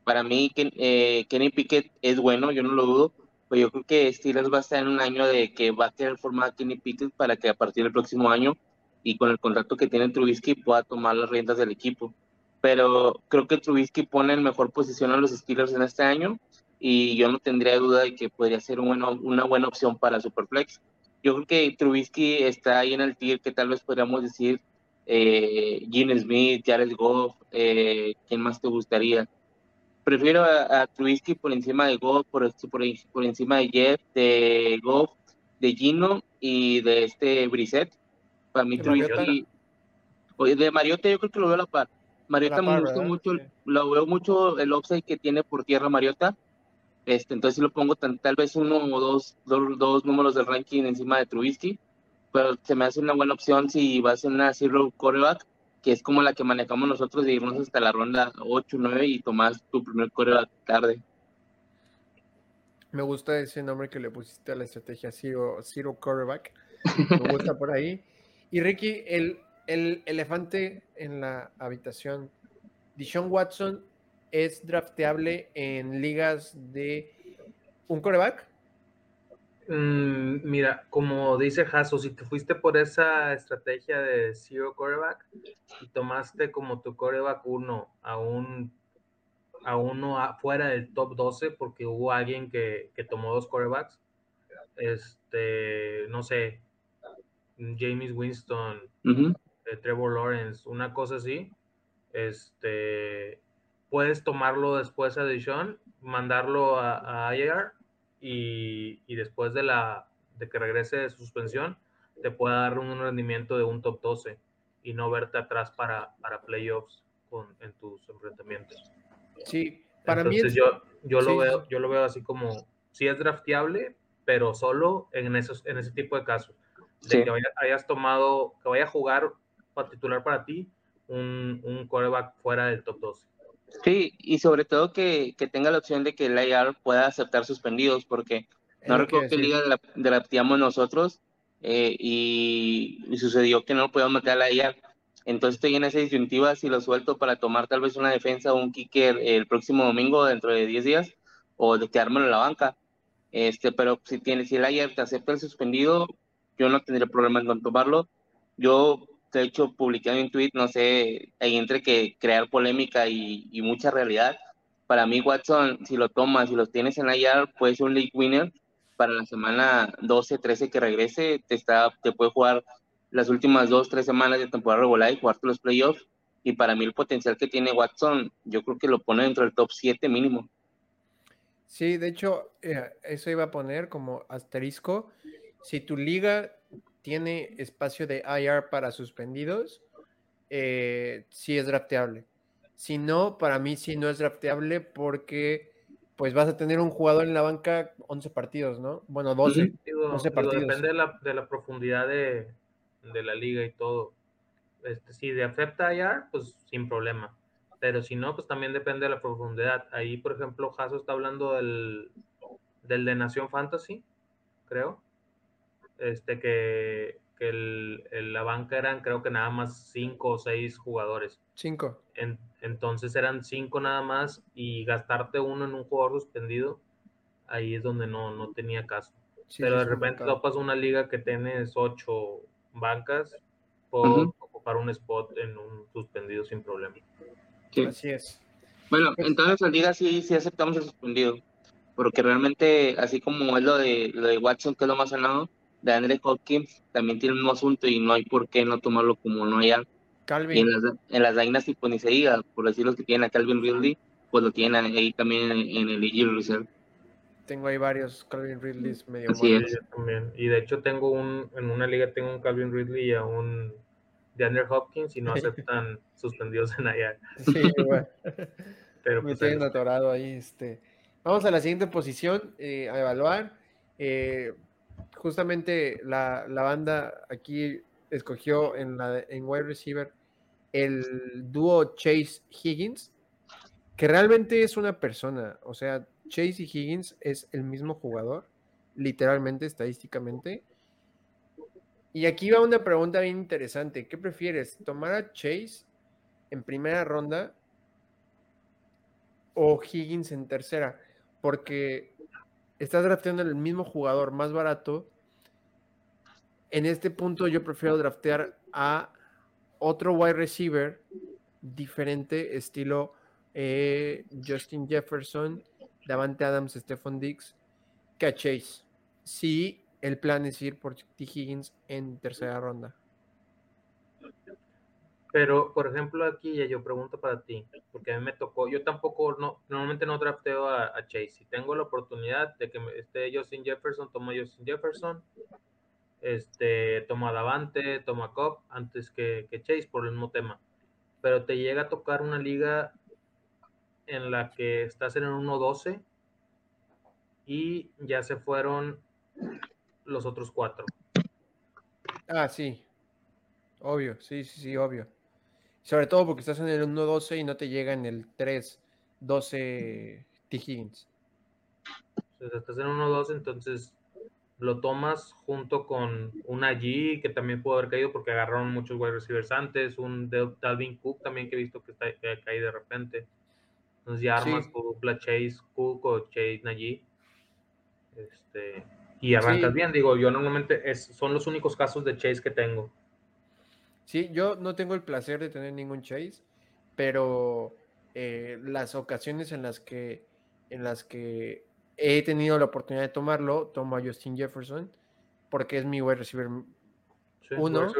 Para 0.04 0.22
mí, 0.22 0.50
eh, 0.56 1.26
Kenny 1.28 1.50
Pickett 1.50 1.90
es 2.00 2.18
bueno, 2.18 2.50
yo 2.52 2.62
no 2.62 2.72
lo 2.72 2.86
dudo, 2.86 3.12
pero 3.50 3.60
yo 3.60 3.70
creo 3.70 3.84
que 3.84 4.12
Steelers 4.12 4.50
va 4.50 4.58
a 4.58 4.60
estar 4.60 4.80
en 4.80 4.88
un 4.88 5.00
año 5.00 5.26
de 5.26 5.52
que 5.52 5.70
va 5.72 5.86
a 5.86 5.92
querer 5.92 6.16
formar 6.16 6.48
a 6.48 6.54
Kenny 6.54 6.78
Pickett 6.78 7.12
para 7.12 7.36
que 7.36 7.50
a 7.50 7.54
partir 7.54 7.82
del 7.82 7.92
próximo 7.92 8.30
año 8.30 8.56
y 9.02 9.18
con 9.18 9.30
el 9.30 9.38
contrato 9.38 9.76
que 9.76 9.88
tiene 9.88 10.08
Trubisky 10.08 10.54
pueda 10.54 10.82
tomar 10.82 11.16
las 11.16 11.28
riendas 11.28 11.58
del 11.58 11.70
equipo 11.70 12.14
pero 12.60 13.20
creo 13.28 13.46
que 13.46 13.58
Trubisky 13.58 14.04
pone 14.04 14.34
en 14.34 14.42
mejor 14.42 14.70
posición 14.70 15.10
a 15.12 15.16
los 15.16 15.30
Steelers 15.30 15.72
en 15.72 15.82
este 15.82 16.02
año 16.02 16.38
y 16.78 17.16
yo 17.16 17.30
no 17.30 17.38
tendría 17.38 17.78
duda 17.78 18.02
de 18.02 18.14
que 18.14 18.28
podría 18.28 18.60
ser 18.60 18.80
una 18.80 19.44
buena 19.44 19.68
opción 19.68 19.98
para 19.98 20.20
Superflex. 20.20 20.80
Yo 21.22 21.34
creo 21.34 21.46
que 21.46 21.76
Trubisky 21.76 22.42
está 22.42 22.78
ahí 22.78 22.94
en 22.94 23.02
el 23.02 23.16
tier 23.16 23.40
que 23.40 23.52
tal 23.52 23.68
vez 23.68 23.80
podríamos 23.80 24.22
decir 24.22 24.60
eh, 25.06 25.86
Gene 25.90 26.18
Smith, 26.18 26.62
Jared 26.64 26.92
Goff, 26.96 27.36
eh, 27.50 28.14
¿quién 28.28 28.40
más 28.40 28.60
te 28.60 28.68
gustaría? 28.68 29.28
Prefiero 30.04 30.42
a, 30.44 30.86
Trubisky 30.86 31.34
por 31.34 31.52
encima 31.52 31.86
de 31.86 31.96
Goff, 31.96 32.26
por, 32.30 32.52
por, 32.70 32.82
por 33.12 33.24
encima 33.24 33.58
de 33.58 33.68
Jeff, 33.68 34.00
de 34.14 34.80
Goff, 34.82 35.10
de 35.60 35.72
Gino 35.74 36.22
y 36.40 36.80
de 36.80 37.04
este 37.04 37.46
Brissett. 37.48 37.92
Para 38.52 38.64
mí 38.64 38.78
Trubisky... 38.78 39.46
De 40.38 40.70
Mariota 40.70 41.10
yo 41.10 41.18
creo 41.18 41.30
que 41.30 41.38
lo 41.38 41.48
veo 41.48 41.54
a 41.54 41.58
la 41.58 41.66
par. 41.66 41.88
Mariota 42.28 42.62
me 42.62 42.80
gusta 42.80 43.02
mucho, 43.02 43.32
lo 43.64 43.90
veo 43.90 44.06
mucho 44.06 44.58
el 44.58 44.72
offside 44.72 45.02
que 45.02 45.18
tiene 45.18 45.42
por 45.42 45.64
tierra 45.64 45.90
Mariota. 45.90 46.34
Este, 47.04 47.34
entonces 47.34 47.56
si 47.56 47.60
lo 47.60 47.70
pongo 47.70 47.96
tal 47.96 48.36
vez 48.36 48.56
uno 48.56 48.76
o 48.76 49.00
dos, 49.00 49.36
dos, 49.44 50.04
números 50.04 50.34
del 50.34 50.46
ranking 50.46 50.84
encima 50.84 51.18
de 51.18 51.26
Trubisky, 51.26 51.78
pero 52.32 52.56
se 52.62 52.74
me 52.74 52.84
hace 52.84 53.00
una 53.00 53.14
buena 53.14 53.34
opción 53.34 53.68
si 53.68 54.00
va 54.00 54.12
a 54.12 54.16
ser 54.16 54.30
una 54.30 54.54
zero 54.54 54.92
coreback, 54.96 55.44
que 55.82 55.92
es 55.92 56.02
como 56.02 56.22
la 56.22 56.34
que 56.34 56.44
manejamos 56.44 56.88
nosotros 56.88 57.24
de 57.24 57.32
irnos 57.32 57.58
hasta 57.58 57.80
la 57.80 57.92
ronda 57.92 58.32
8, 58.38 58.76
9 58.78 59.06
y 59.06 59.22
tomar 59.22 59.58
tu 59.70 59.82
primer 59.82 60.10
coreback 60.10 60.50
tarde. 60.66 61.02
Me 62.92 63.02
gusta 63.02 63.38
ese 63.38 63.62
nombre 63.62 63.88
que 63.88 64.00
le 64.00 64.10
pusiste 64.10 64.50
a 64.50 64.56
la 64.56 64.64
estrategia 64.64 65.12
Zero, 65.12 65.58
zero 65.62 65.94
Coreback. 65.94 66.52
Me 67.22 67.32
gusta 67.32 67.56
por 67.56 67.70
ahí. 67.70 68.02
Y 68.50 68.60
Ricky, 68.60 69.04
el, 69.06 69.38
el 69.68 70.02
elefante 70.06 70.82
en 70.96 71.20
la 71.20 71.52
habitación. 71.60 72.30
Dishon 72.96 73.30
Watson 73.30 73.84
es 74.32 74.66
drafteable 74.66 75.50
en 75.54 76.02
ligas 76.02 76.56
de 76.72 77.12
un 77.86 78.00
coreback. 78.00 78.49
Mm, 79.70 80.40
mira, 80.42 80.84
como 80.90 81.38
dice 81.38 81.64
Jaso, 81.64 81.96
si 81.96 82.10
te 82.10 82.24
fuiste 82.24 82.56
por 82.56 82.76
esa 82.76 83.32
estrategia 83.32 84.00
de 84.00 84.34
zero 84.34 84.74
coreback 84.74 85.24
y 85.80 85.86
tomaste 85.86 86.50
como 86.50 86.80
tu 86.80 86.96
coreback 86.96 87.46
uno 87.46 87.88
a 88.02 88.18
un 88.18 88.72
a 89.64 89.76
uno 89.76 90.18
fuera 90.40 90.66
del 90.66 90.92
top 90.92 91.14
12 91.14 91.52
porque 91.52 91.86
hubo 91.86 92.10
alguien 92.10 92.50
que, 92.50 92.90
tomó 93.08 93.32
dos 93.32 93.46
corebacks, 93.46 94.00
este, 94.76 96.08
no 96.08 96.24
sé, 96.24 96.60
James 97.56 98.10
Winston, 98.12 98.80
Trevor 99.82 100.14
Lawrence, 100.14 100.68
una 100.68 100.92
cosa 100.92 101.16
así, 101.16 101.52
este, 102.12 103.40
puedes 103.88 104.24
tomarlo 104.24 104.78
después 104.78 105.16
a 105.16 105.24
Dishon, 105.26 105.78
mandarlo 106.00 106.80
a, 106.80 107.28
a 107.28 107.36
IR 107.36 107.74
y, 108.20 109.14
después 109.14 109.54
de, 109.54 109.62
la, 109.62 110.08
de 110.36 110.48
que 110.48 110.58
regrese 110.58 110.96
de 110.96 111.10
suspensión, 111.10 111.78
te 112.22 112.30
pueda 112.30 112.62
dar 112.62 112.78
un 112.78 112.98
rendimiento 113.00 113.56
de 113.56 113.64
un 113.64 113.80
top 113.80 114.00
12 114.02 114.38
y 114.82 114.92
no 114.92 115.10
verte 115.10 115.38
atrás 115.38 115.70
para, 115.70 116.14
para 116.20 116.42
playoffs 116.42 117.02
con, 117.28 117.56
en 117.60 117.72
tus 117.74 118.06
enfrentamientos. 118.08 118.82
Sí, 119.44 119.84
para 120.04 120.24
mí 120.24 120.40
yo, 120.52 120.82
yo, 121.02 121.20
lo 121.20 121.36
veo, 121.38 121.66
yo 121.68 121.78
lo 121.78 121.88
veo 121.88 122.04
así 122.04 122.22
como, 122.22 122.66
sí 122.90 123.06
es 123.06 123.18
drafteable, 123.18 123.96
pero 124.24 124.54
solo 124.54 125.08
en, 125.12 125.34
esos, 125.36 125.64
en 125.66 125.78
ese 125.78 125.92
tipo 125.92 126.16
de 126.16 126.24
casos. 126.24 126.54
De 127.08 127.24
que 127.24 127.32
hayas 127.56 127.86
tomado, 127.86 128.54
que 128.62 128.68
vaya 128.68 128.84
a 128.84 128.88
jugar 128.88 129.32
titular 129.90 130.22
para 130.22 130.44
ti 130.44 130.68
un, 131.06 131.60
un 131.64 131.88
coreback 131.88 132.36
fuera 132.42 132.66
del 132.66 132.84
top 132.84 133.00
12. 133.00 133.29
Sí, 133.84 134.14
y 134.18 134.38
sobre 134.38 134.64
todo 134.64 134.92
que, 134.92 135.34
que 135.38 135.46
tenga 135.46 135.70
la 135.70 135.78
opción 135.78 136.04
de 136.04 136.14
que 136.14 136.26
el 136.26 136.38
IR 136.38 136.76
pueda 136.82 137.06
aceptar 137.06 137.44
suspendidos, 137.44 138.04
porque 138.04 138.46
no 138.86 138.98
recuerdo 138.98 139.28
qué 139.28 139.36
liga 139.36 139.60
drafteamos 139.94 140.58
nosotros 140.58 141.20
eh, 141.62 141.94
y, 141.98 143.16
sucedió 143.18 143.64
que 143.64 143.74
no 143.74 143.82
lo 143.82 143.92
podíamos 143.92 144.14
meter 144.14 144.40
al 144.40 144.52
IR. 144.52 144.76
Entonces 145.26 145.56
estoy 145.56 145.76
en 145.76 145.84
esa 145.84 145.98
disyuntiva 145.98 146.56
si 146.56 146.68
lo 146.68 146.80
suelto 146.80 147.18
para 147.18 147.36
tomar 147.36 147.68
tal 147.68 147.82
vez 147.82 147.96
una 147.96 148.10
defensa 148.10 148.52
o 148.52 148.56
un 148.56 148.72
kicker 148.72 149.18
el 149.18 149.46
próximo 149.46 149.84
domingo 149.84 150.24
dentro 150.24 150.52
de 150.52 150.66
10 150.66 150.84
días 150.84 151.14
o 151.56 151.76
de 151.76 151.88
quedármelo 151.88 152.26
en 152.26 152.32
la 152.32 152.38
banca. 152.38 152.76
Este, 153.32 153.70
pero 153.70 154.00
si 154.04 154.18
tiene, 154.18 154.46
si 154.46 154.56
el 154.56 154.68
IR 154.70 154.94
te 154.94 155.02
acepta 155.02 155.32
el 155.32 155.38
suspendido, 155.38 156.08
yo 156.58 156.68
no 156.68 156.80
tendría 156.82 157.06
problema 157.06 157.40
en 157.40 157.62
tomarlo. 157.62 158.08
Yo 158.56 159.06
de 159.32 159.42
hecho 159.42 159.72
publiqué 159.72 160.10
un 160.10 160.30
tweet, 160.30 160.50
no 160.54 160.68
sé, 160.68 161.32
ahí 161.38 161.56
entre 161.56 161.82
que 161.82 162.16
crear 162.18 162.48
polémica 162.48 163.08
y, 163.08 163.48
mucha 163.62 163.90
realidad. 163.90 164.36
Para 164.86 165.06
mí, 165.06 165.20
Watson, 165.20 165.78
si 165.86 165.96
lo 165.96 166.08
tomas, 166.08 166.48
si 166.48 166.56
lo 166.56 166.66
tienes 166.66 166.98
en 166.98 167.08
IR, 167.08 167.52
puede 167.58 167.76
ser 167.76 167.86
un 167.86 167.94
league 167.94 168.10
winner 168.12 168.52
para 168.96 169.12
la 169.12 169.24
semana 169.24 169.94
12, 170.02 170.38
13 170.38 170.70
que 170.70 170.80
regrese. 170.80 171.42
Te, 171.46 171.54
está, 171.54 171.92
te 172.02 172.12
puede 172.12 172.32
jugar 172.32 172.64
las 173.10 173.28
últimas 173.28 173.68
dos, 173.68 173.88
tres 173.88 174.06
semanas 174.06 174.40
de 174.40 174.48
temporada 174.48 174.82
regular 174.82 175.12
y 175.12 175.20
jugarte 175.20 175.46
los 175.46 175.60
playoffs. 175.60 176.06
Y 176.42 176.52
para 176.54 176.74
mí, 176.74 176.84
el 176.84 176.94
potencial 176.94 177.36
que 177.36 177.46
tiene 177.46 177.72
Watson, 177.72 178.32
yo 178.44 178.62
creo 178.62 178.78
que 178.78 178.88
lo 178.88 178.98
pone 178.98 179.24
dentro 179.24 179.44
del 179.44 179.54
top 179.54 179.70
7 179.70 180.08
mínimo. 180.08 180.48
Sí, 181.66 181.98
de 181.98 182.08
hecho, 182.08 182.50
eh, 182.62 182.90
eso 183.04 183.30
iba 183.30 183.44
a 183.44 183.50
poner 183.50 183.88
como 183.88 184.24
asterisco. 184.28 185.10
Si 185.62 185.80
tu 185.80 185.96
liga 185.96 186.50
tiene 187.02 187.54
espacio 187.58 188.06
de 188.06 188.22
IR 188.26 188.68
para 188.70 188.90
suspendidos, 188.90 189.82
eh, 190.48 191.26
sí 191.30 191.56
es 191.56 191.66
drafteable. 191.66 192.24
Si 192.74 192.98
no, 192.98 193.38
para 193.38 193.58
mí 193.58 193.76
sí 193.76 193.96
no 193.96 194.08
es 194.08 194.18
drafteable 194.18 194.80
porque 194.80 195.70
pues 196.16 196.34
vas 196.34 196.48
a 196.48 196.56
tener 196.56 196.80
un 196.80 196.90
jugador 196.90 197.24
en 197.24 197.32
la 197.32 197.40
banca 197.40 197.94
11 198.06 198.28
partidos, 198.30 198.78
¿no? 198.78 199.02
Bueno, 199.08 199.34
12, 199.34 199.72
partidos. 200.34 200.66
depende 200.66 200.88
de 200.88 200.94
la, 200.94 201.18
de 201.22 201.32
la 201.32 201.48
profundidad 201.48 202.06
de, 202.06 202.52
de, 203.02 203.22
la 203.22 203.34
liga 203.34 203.64
y 203.64 203.72
todo. 203.72 204.12
Este, 204.84 205.14
si 205.14 205.30
de 205.30 205.44
acepta 205.44 205.94
IR, 205.94 206.24
pues 206.30 206.54
sin 206.66 206.90
problema. 206.90 207.34
Pero 207.78 208.02
si 208.02 208.16
no, 208.16 208.34
pues 208.34 208.46
también 208.46 208.74
depende 208.74 209.06
de 209.06 209.10
la 209.10 209.22
profundidad. 209.22 209.86
Ahí, 209.92 210.18
por 210.18 210.32
ejemplo, 210.32 210.70
Jaso 210.72 210.96
está 210.96 211.12
hablando 211.12 211.54
del, 211.54 212.10
del 212.82 213.06
de 213.06 213.14
Nación 213.14 213.48
Fantasy, 213.48 214.02
creo. 214.68 215.00
Este 216.00 216.40
que, 216.40 217.18
que 217.38 217.48
el, 217.48 218.32
la 218.32 218.42
banca 218.42 218.76
eran 218.78 219.00
creo 219.00 219.22
que 219.22 219.30
nada 219.30 219.50
más 219.50 219.90
cinco 219.92 220.30
o 220.30 220.38
seis 220.38 220.78
jugadores. 220.78 221.40
Cinco. 221.54 222.02
entonces 222.60 223.14
eran 223.14 223.44
cinco 223.44 223.80
nada 223.80 224.02
más 224.02 224.42
y 224.54 224.84
gastarte 224.84 225.38
uno 225.40 225.66
en 225.66 225.74
un 225.74 225.84
jugador 225.84 226.20
suspendido, 226.20 226.80
ahí 227.46 227.74
es 227.74 227.82
donde 227.82 228.06
no, 228.06 228.34
no 228.34 228.52
tenía 228.52 228.86
caso. 228.86 229.12
Pero 229.58 229.78
de 229.78 229.84
repente 229.84 230.24
topas 230.24 230.54
una 230.54 230.74
liga 230.74 231.08
que 231.08 231.18
tienes 231.18 231.72
ocho 231.74 232.40
bancas, 232.72 233.36
por 233.90 234.32
ocupar 234.38 234.76
un 234.76 234.88
spot 234.90 235.36
en 235.36 235.58
un 235.58 235.86
suspendido 235.92 236.44
sin 236.44 236.62
problema. 236.62 236.94
Así 237.88 238.10
es. 238.10 238.40
Bueno, 238.88 239.12
entonces 239.16 239.60
en 239.62 239.72
liga 239.72 239.94
sí, 239.94 240.22
sí 240.22 240.34
aceptamos 240.34 240.76
el 240.76 240.82
suspendido, 240.82 241.36
porque 241.94 242.22
realmente, 242.22 242.96
así 242.98 243.20
como 243.20 243.56
es 243.56 243.62
lo 243.62 243.76
de, 243.78 244.10
lo 244.14 244.26
de 244.28 244.38
Watson, 244.38 244.74
que 244.74 244.84
es 244.84 244.88
lo 244.88 244.96
más 244.96 245.10
sonado, 245.10 245.48
de 245.82 245.92
Andre 245.92 246.20
Hopkins, 246.22 246.82
también 246.92 247.18
tiene 247.18 247.40
un 247.40 247.48
asunto 247.48 247.86
y 247.86 248.00
no 248.00 248.12
hay 248.12 248.24
por 248.24 248.48
qué 248.48 248.64
no 248.64 248.78
tomarlo 248.78 249.16
como 249.16 249.44
no 249.46 249.58
hay 249.58 249.72
Calvin. 250.24 250.58
en 250.58 250.72
las, 250.72 250.94
en 251.08 251.22
las 251.22 251.36
Dynasty, 251.36 251.74
pues 251.74 251.90
ni 251.90 251.98
se 251.98 252.10
diga, 252.10 252.40
por 252.54 252.66
decir 252.66 252.84
los 252.84 252.96
que 252.96 253.02
tienen 253.02 253.24
a 253.24 253.30
Calvin 253.30 253.62
Ridley, 253.62 253.98
pues 254.30 254.44
lo 254.44 254.52
tienen 254.52 254.84
ahí 254.84 255.12
también 255.12 255.50
en, 255.50 255.88
el 255.88 256.04
Eagle 256.04 256.34
Reserve. 256.34 256.66
Tengo 257.46 257.66
ahí 257.66 257.78
varios 257.78 258.24
Calvin 258.24 258.60
Ridley 258.60 258.94
medio 259.08 259.32
Así 259.32 259.54
es. 259.54 259.78
también. 259.94 260.32
Y 260.36 260.46
de 260.46 260.58
hecho 260.58 260.80
tengo 260.82 261.10
un, 261.10 261.50
en 261.56 261.70
una 261.70 261.86
liga 261.86 262.12
tengo 262.12 262.32
un 262.32 262.40
Calvin 262.40 262.72
Ridley 262.72 263.10
y 263.10 263.14
a 263.14 263.24
un 263.24 263.72
DeAndre 264.36 264.64
Hopkins 264.68 265.16
y 265.16 265.20
no 265.20 265.32
aceptan 265.32 265.98
suspendidos 266.14 266.78
en 266.78 266.86
allá. 266.86 267.18
Sí, 267.38 267.72
bueno. 267.84 268.06
Pero 269.02 269.22
Me 269.22 269.34
pues, 269.34 269.62
atorado 269.62 270.10
ahí. 270.10 270.32
Este. 270.32 270.80
Vamos 271.24 271.44
a 271.44 271.50
la 271.50 271.60
siguiente 271.60 271.86
posición 271.86 272.54
eh, 272.58 272.88
a 272.88 273.00
evaluar. 273.00 273.56
Eh, 273.98 274.54
justamente 275.16 276.00
la, 276.04 276.46
la, 276.48 276.62
banda 276.62 277.24
aquí 277.28 277.80
escogió 278.10 278.76
en, 278.76 278.96
la, 278.96 279.20
en 279.28 279.44
wide 279.46 279.62
receiver 279.62 280.12
el 280.72 281.50
dúo 281.50 281.94
Chase 281.94 282.42
Higgins, 282.50 283.12
que 283.96 284.08
realmente 284.08 284.62
es 284.62 284.76
una 284.76 284.98
persona. 284.98 285.58
O 285.62 285.74
sea, 285.74 286.06
Chase 286.28 286.62
y 286.62 286.70
Higgins 286.72 287.16
es 287.20 287.48
el 287.52 287.64
mismo 287.64 287.94
jugador, 287.94 288.48
literalmente, 288.94 289.66
estadísticamente. 289.66 290.62
Y 292.12 292.26
aquí 292.26 292.50
va 292.50 292.60
una 292.60 292.82
pregunta 292.82 293.20
bien 293.20 293.38
interesante. 293.38 294.08
¿Qué 294.08 294.18
prefieres? 294.18 294.78
¿Tomar 294.84 295.14
a 295.14 295.32
Chase 295.32 295.84
en 296.50 296.62
primera 296.62 297.04
ronda 297.04 297.54
o 299.54 299.80
Higgins 299.82 300.32
en 300.32 300.46
tercera? 300.48 300.98
Porque 301.40 302.12
estás 302.80 303.04
drafteando 303.04 303.42
el 303.42 303.54
mismo 303.54 303.84
jugador 303.84 304.32
más 304.32 304.52
barato. 304.52 305.08
En 306.72 306.86
este 306.86 307.10
punto 307.10 307.46
yo 307.46 307.62
prefiero 307.62 307.96
draftear 307.96 308.58
a 308.72 309.12
otro 309.78 310.14
wide 310.14 310.32
receiver 310.32 311.00
diferente, 311.60 312.56
estilo 312.56 313.12
eh, 313.54 314.24
Justin 314.46 314.88
Jefferson 314.88 315.62
Davante 316.06 316.44
Adams, 316.44 316.72
Stephon 316.72 317.20
Diggs, 317.20 317.54
que 318.18 318.26
a 318.26 318.34
Chase. 318.34 318.84
Si 319.22 319.84
el 320.00 320.18
plan 320.18 320.46
es 320.46 320.60
ir 320.62 320.78
por 320.78 320.94
T. 320.94 321.04
Higgins 321.18 321.74
en 321.86 322.18
tercera 322.18 322.58
ronda. 322.58 322.96
Pero, 325.32 325.72
por 325.72 325.86
ejemplo, 325.86 326.24
aquí 326.24 326.56
ya 326.56 326.66
yo 326.66 326.82
pregunto 326.82 327.20
para 327.20 327.42
ti, 327.42 327.64
porque 327.92 328.12
a 328.12 328.18
mí 328.18 328.24
me 328.24 328.32
tocó, 328.32 328.68
yo 328.68 328.82
tampoco, 328.82 329.36
no, 329.38 329.60
normalmente 329.68 330.04
no 330.04 330.18
drafteo 330.18 330.68
a, 330.68 330.92
Chase. 331.06 331.30
Si 331.30 331.44
tengo 331.44 331.74
la 331.76 331.84
oportunidad 331.84 332.56
de 332.56 332.70
que 332.70 332.80
esté 332.96 333.30
Justin 333.32 333.64
Jefferson, 333.64 334.10
tomo 334.10 334.32
a 334.32 334.34
Justin 334.34 334.66
Jefferson, 334.66 335.22
este, 336.20 337.02
toma 337.02 337.30
a 337.30 337.32
Davante, 337.32 338.00
toma 338.00 338.32
Cobb 338.32 338.58
antes 338.70 339.10
que, 339.10 339.46
que 339.50 339.62
Chase 339.62 339.88
por 339.90 340.04
el 340.04 340.12
mismo 340.12 340.30
tema. 340.30 340.58
Pero 341.20 341.44
te 341.44 341.56
llega 341.56 341.82
a 341.82 341.88
tocar 341.88 342.22
una 342.22 342.38
liga 342.38 342.92
en 344.06 344.32
la 344.32 344.50
que 344.50 344.82
estás 344.82 345.14
en 345.14 345.24
el 345.24 345.30
1-12 345.30 346.00
y 347.46 347.90
ya 348.00 348.22
se 348.24 348.36
fueron 348.36 349.00
los 350.04 350.26
otros 350.26 350.50
cuatro. 350.50 350.84
Ah, 352.26 352.48
sí. 352.48 352.84
Obvio, 353.80 354.20
sí, 354.20 354.44
sí, 354.44 354.60
sí, 354.60 354.76
obvio. 354.76 355.06
Sobre 355.82 356.06
todo 356.06 356.26
porque 356.26 356.40
estás 356.40 356.60
en 356.60 356.68
el 356.68 356.82
1-12 356.82 357.38
y 357.38 357.44
no 357.44 357.56
te 357.56 357.68
llega 357.68 357.92
en 357.92 358.06
el 358.06 358.26
3-12 358.36 358.78
T. 359.20 360.56
Higgins. 360.56 361.08
estás 362.38 362.78
en 362.78 362.86
1-12, 362.86 363.32
entonces 363.32 363.92
lo 364.58 364.80
tomas 364.80 365.32
junto 365.46 365.86
con 365.86 366.32
un 366.44 366.60
G 366.60 367.22
que 367.22 367.30
también 367.30 367.62
pudo 367.62 367.78
haber 367.78 367.88
caído 367.88 368.12
porque 368.12 368.30
agarraron 368.30 368.70
muchos 368.72 369.00
wide 369.00 369.12
receivers 369.12 369.50
antes, 369.52 369.96
un 369.96 370.28
Dalvin 370.60 370.96
Cook 370.98 371.22
también 371.22 371.48
que 371.48 371.56
he 371.56 371.58
visto 371.58 371.82
que, 371.82 371.92
está, 371.92 372.12
que 372.12 372.40
caído 372.44 372.66
de 372.66 372.72
repente. 372.72 373.26
Entonces 374.00 374.22
ya 374.22 374.36
armas 374.36 374.70
tu 374.70 374.82
dupla 374.82 375.18
Chase 375.18 375.56
Cook 375.74 376.04
o 376.04 376.20
Chase 376.28 376.60
Najee. 376.62 377.02
Este, 378.16 378.84
y 379.20 379.34
arrancas 379.34 379.72
bien. 379.72 379.92
Digo, 379.92 380.16
yo 380.16 380.30
normalmente 380.30 380.90
es, 380.90 381.06
son 381.06 381.32
los 381.32 381.46
únicos 381.46 381.76
casos 381.76 382.04
de 382.04 382.16
Chase 382.16 382.42
que 382.42 382.50
tengo. 382.50 382.90
Sí, 384.10 384.28
yo 384.32 384.56
no 384.56 384.74
tengo 384.74 384.94
el 384.94 385.04
placer 385.04 385.38
de 385.38 385.50
tener 385.50 385.72
ningún 385.72 386.02
Chase, 386.02 386.42
pero 386.96 387.76
eh, 388.12 388.58
las 388.60 388.96
ocasiones 388.96 389.52
en 389.52 389.62
las 389.62 389.78
que 389.78 390.24
en 390.68 390.82
las 390.82 391.04
que 391.04 391.64
he 391.96 392.20
tenido 392.22 392.58
la 392.58 392.64
oportunidad 392.64 393.04
de 393.04 393.10
tomarlo, 393.10 393.68
tomo 393.68 393.96
a 393.96 394.02
Justin 394.02 394.36
Jefferson, 394.36 394.90
porque 395.48 395.78
es 395.78 395.84
mi 395.84 396.02
wide 396.02 396.16
receiver 396.16 396.48
uno. 397.56 397.92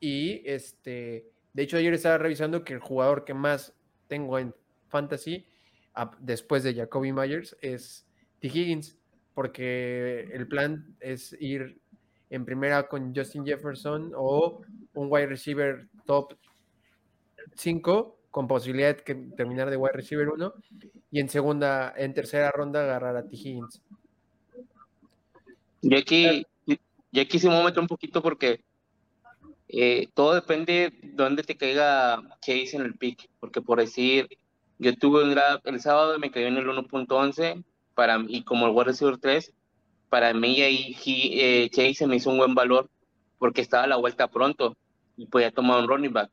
Y 0.00 0.40
este, 0.46 1.28
de 1.52 1.62
hecho, 1.62 1.76
ayer 1.76 1.92
estaba 1.92 2.16
revisando 2.16 2.64
que 2.64 2.72
el 2.72 2.80
jugador 2.80 3.26
que 3.26 3.34
más 3.34 3.74
tengo 4.08 4.38
en 4.38 4.54
fantasy 4.88 5.44
después 6.20 6.62
de 6.62 6.74
Jacoby 6.74 7.12
Myers 7.12 7.58
es 7.60 8.06
T. 8.40 8.48
Higgins, 8.48 8.96
porque 9.34 10.30
el 10.32 10.48
plan 10.48 10.96
es 10.98 11.36
ir 11.38 11.81
en 12.32 12.46
primera 12.46 12.88
con 12.88 13.14
Justin 13.14 13.44
Jefferson 13.44 14.12
o 14.16 14.62
un 14.94 15.08
wide 15.10 15.26
receiver 15.26 15.86
top 16.06 16.34
5 17.54 18.18
con 18.30 18.48
posibilidad 18.48 18.96
de 18.96 19.14
terminar 19.36 19.68
de 19.68 19.76
wide 19.76 19.92
receiver 19.92 20.30
1 20.30 20.54
y 21.10 21.20
en 21.20 21.28
segunda, 21.28 21.92
en 21.94 22.14
tercera 22.14 22.50
ronda 22.50 22.82
agarrar 22.82 23.16
a 23.16 23.26
T. 23.26 23.36
Higgins. 23.36 23.82
Yo 25.82 25.98
aquí, 25.98 26.46
yo 26.66 27.22
aquí 27.22 27.38
sí 27.38 27.48
me 27.48 27.78
un 27.78 27.86
poquito 27.86 28.22
porque 28.22 28.64
eh, 29.68 30.08
todo 30.14 30.34
depende 30.34 30.90
de 31.02 31.12
dónde 31.12 31.42
te 31.42 31.58
caiga 31.58 32.22
Chase 32.40 32.76
en 32.76 32.82
el 32.82 32.94
pick, 32.94 33.28
porque 33.40 33.60
por 33.60 33.78
decir, 33.78 34.26
yo 34.78 34.96
tuve 34.96 35.22
un 35.22 35.36
el 35.64 35.80
sábado 35.80 36.18
me 36.18 36.30
cayó 36.30 36.46
en 36.46 36.56
el 36.56 36.66
1.11 36.66 37.62
para 37.94 38.24
y 38.26 38.42
como 38.44 38.66
el 38.66 38.72
wide 38.72 38.84
receiver 38.84 39.18
3, 39.18 39.52
para 40.12 40.34
mí 40.34 40.60
ahí 40.60 40.94
eh, 41.06 41.70
Chase 41.70 42.06
me 42.06 42.16
hizo 42.16 42.28
un 42.28 42.36
buen 42.36 42.54
valor 42.54 42.90
porque 43.38 43.62
estaba 43.62 43.84
a 43.84 43.86
la 43.86 43.96
vuelta 43.96 44.28
pronto 44.28 44.76
y 45.16 45.24
podía 45.24 45.50
tomar 45.50 45.80
un 45.80 45.88
running 45.88 46.12
back. 46.12 46.30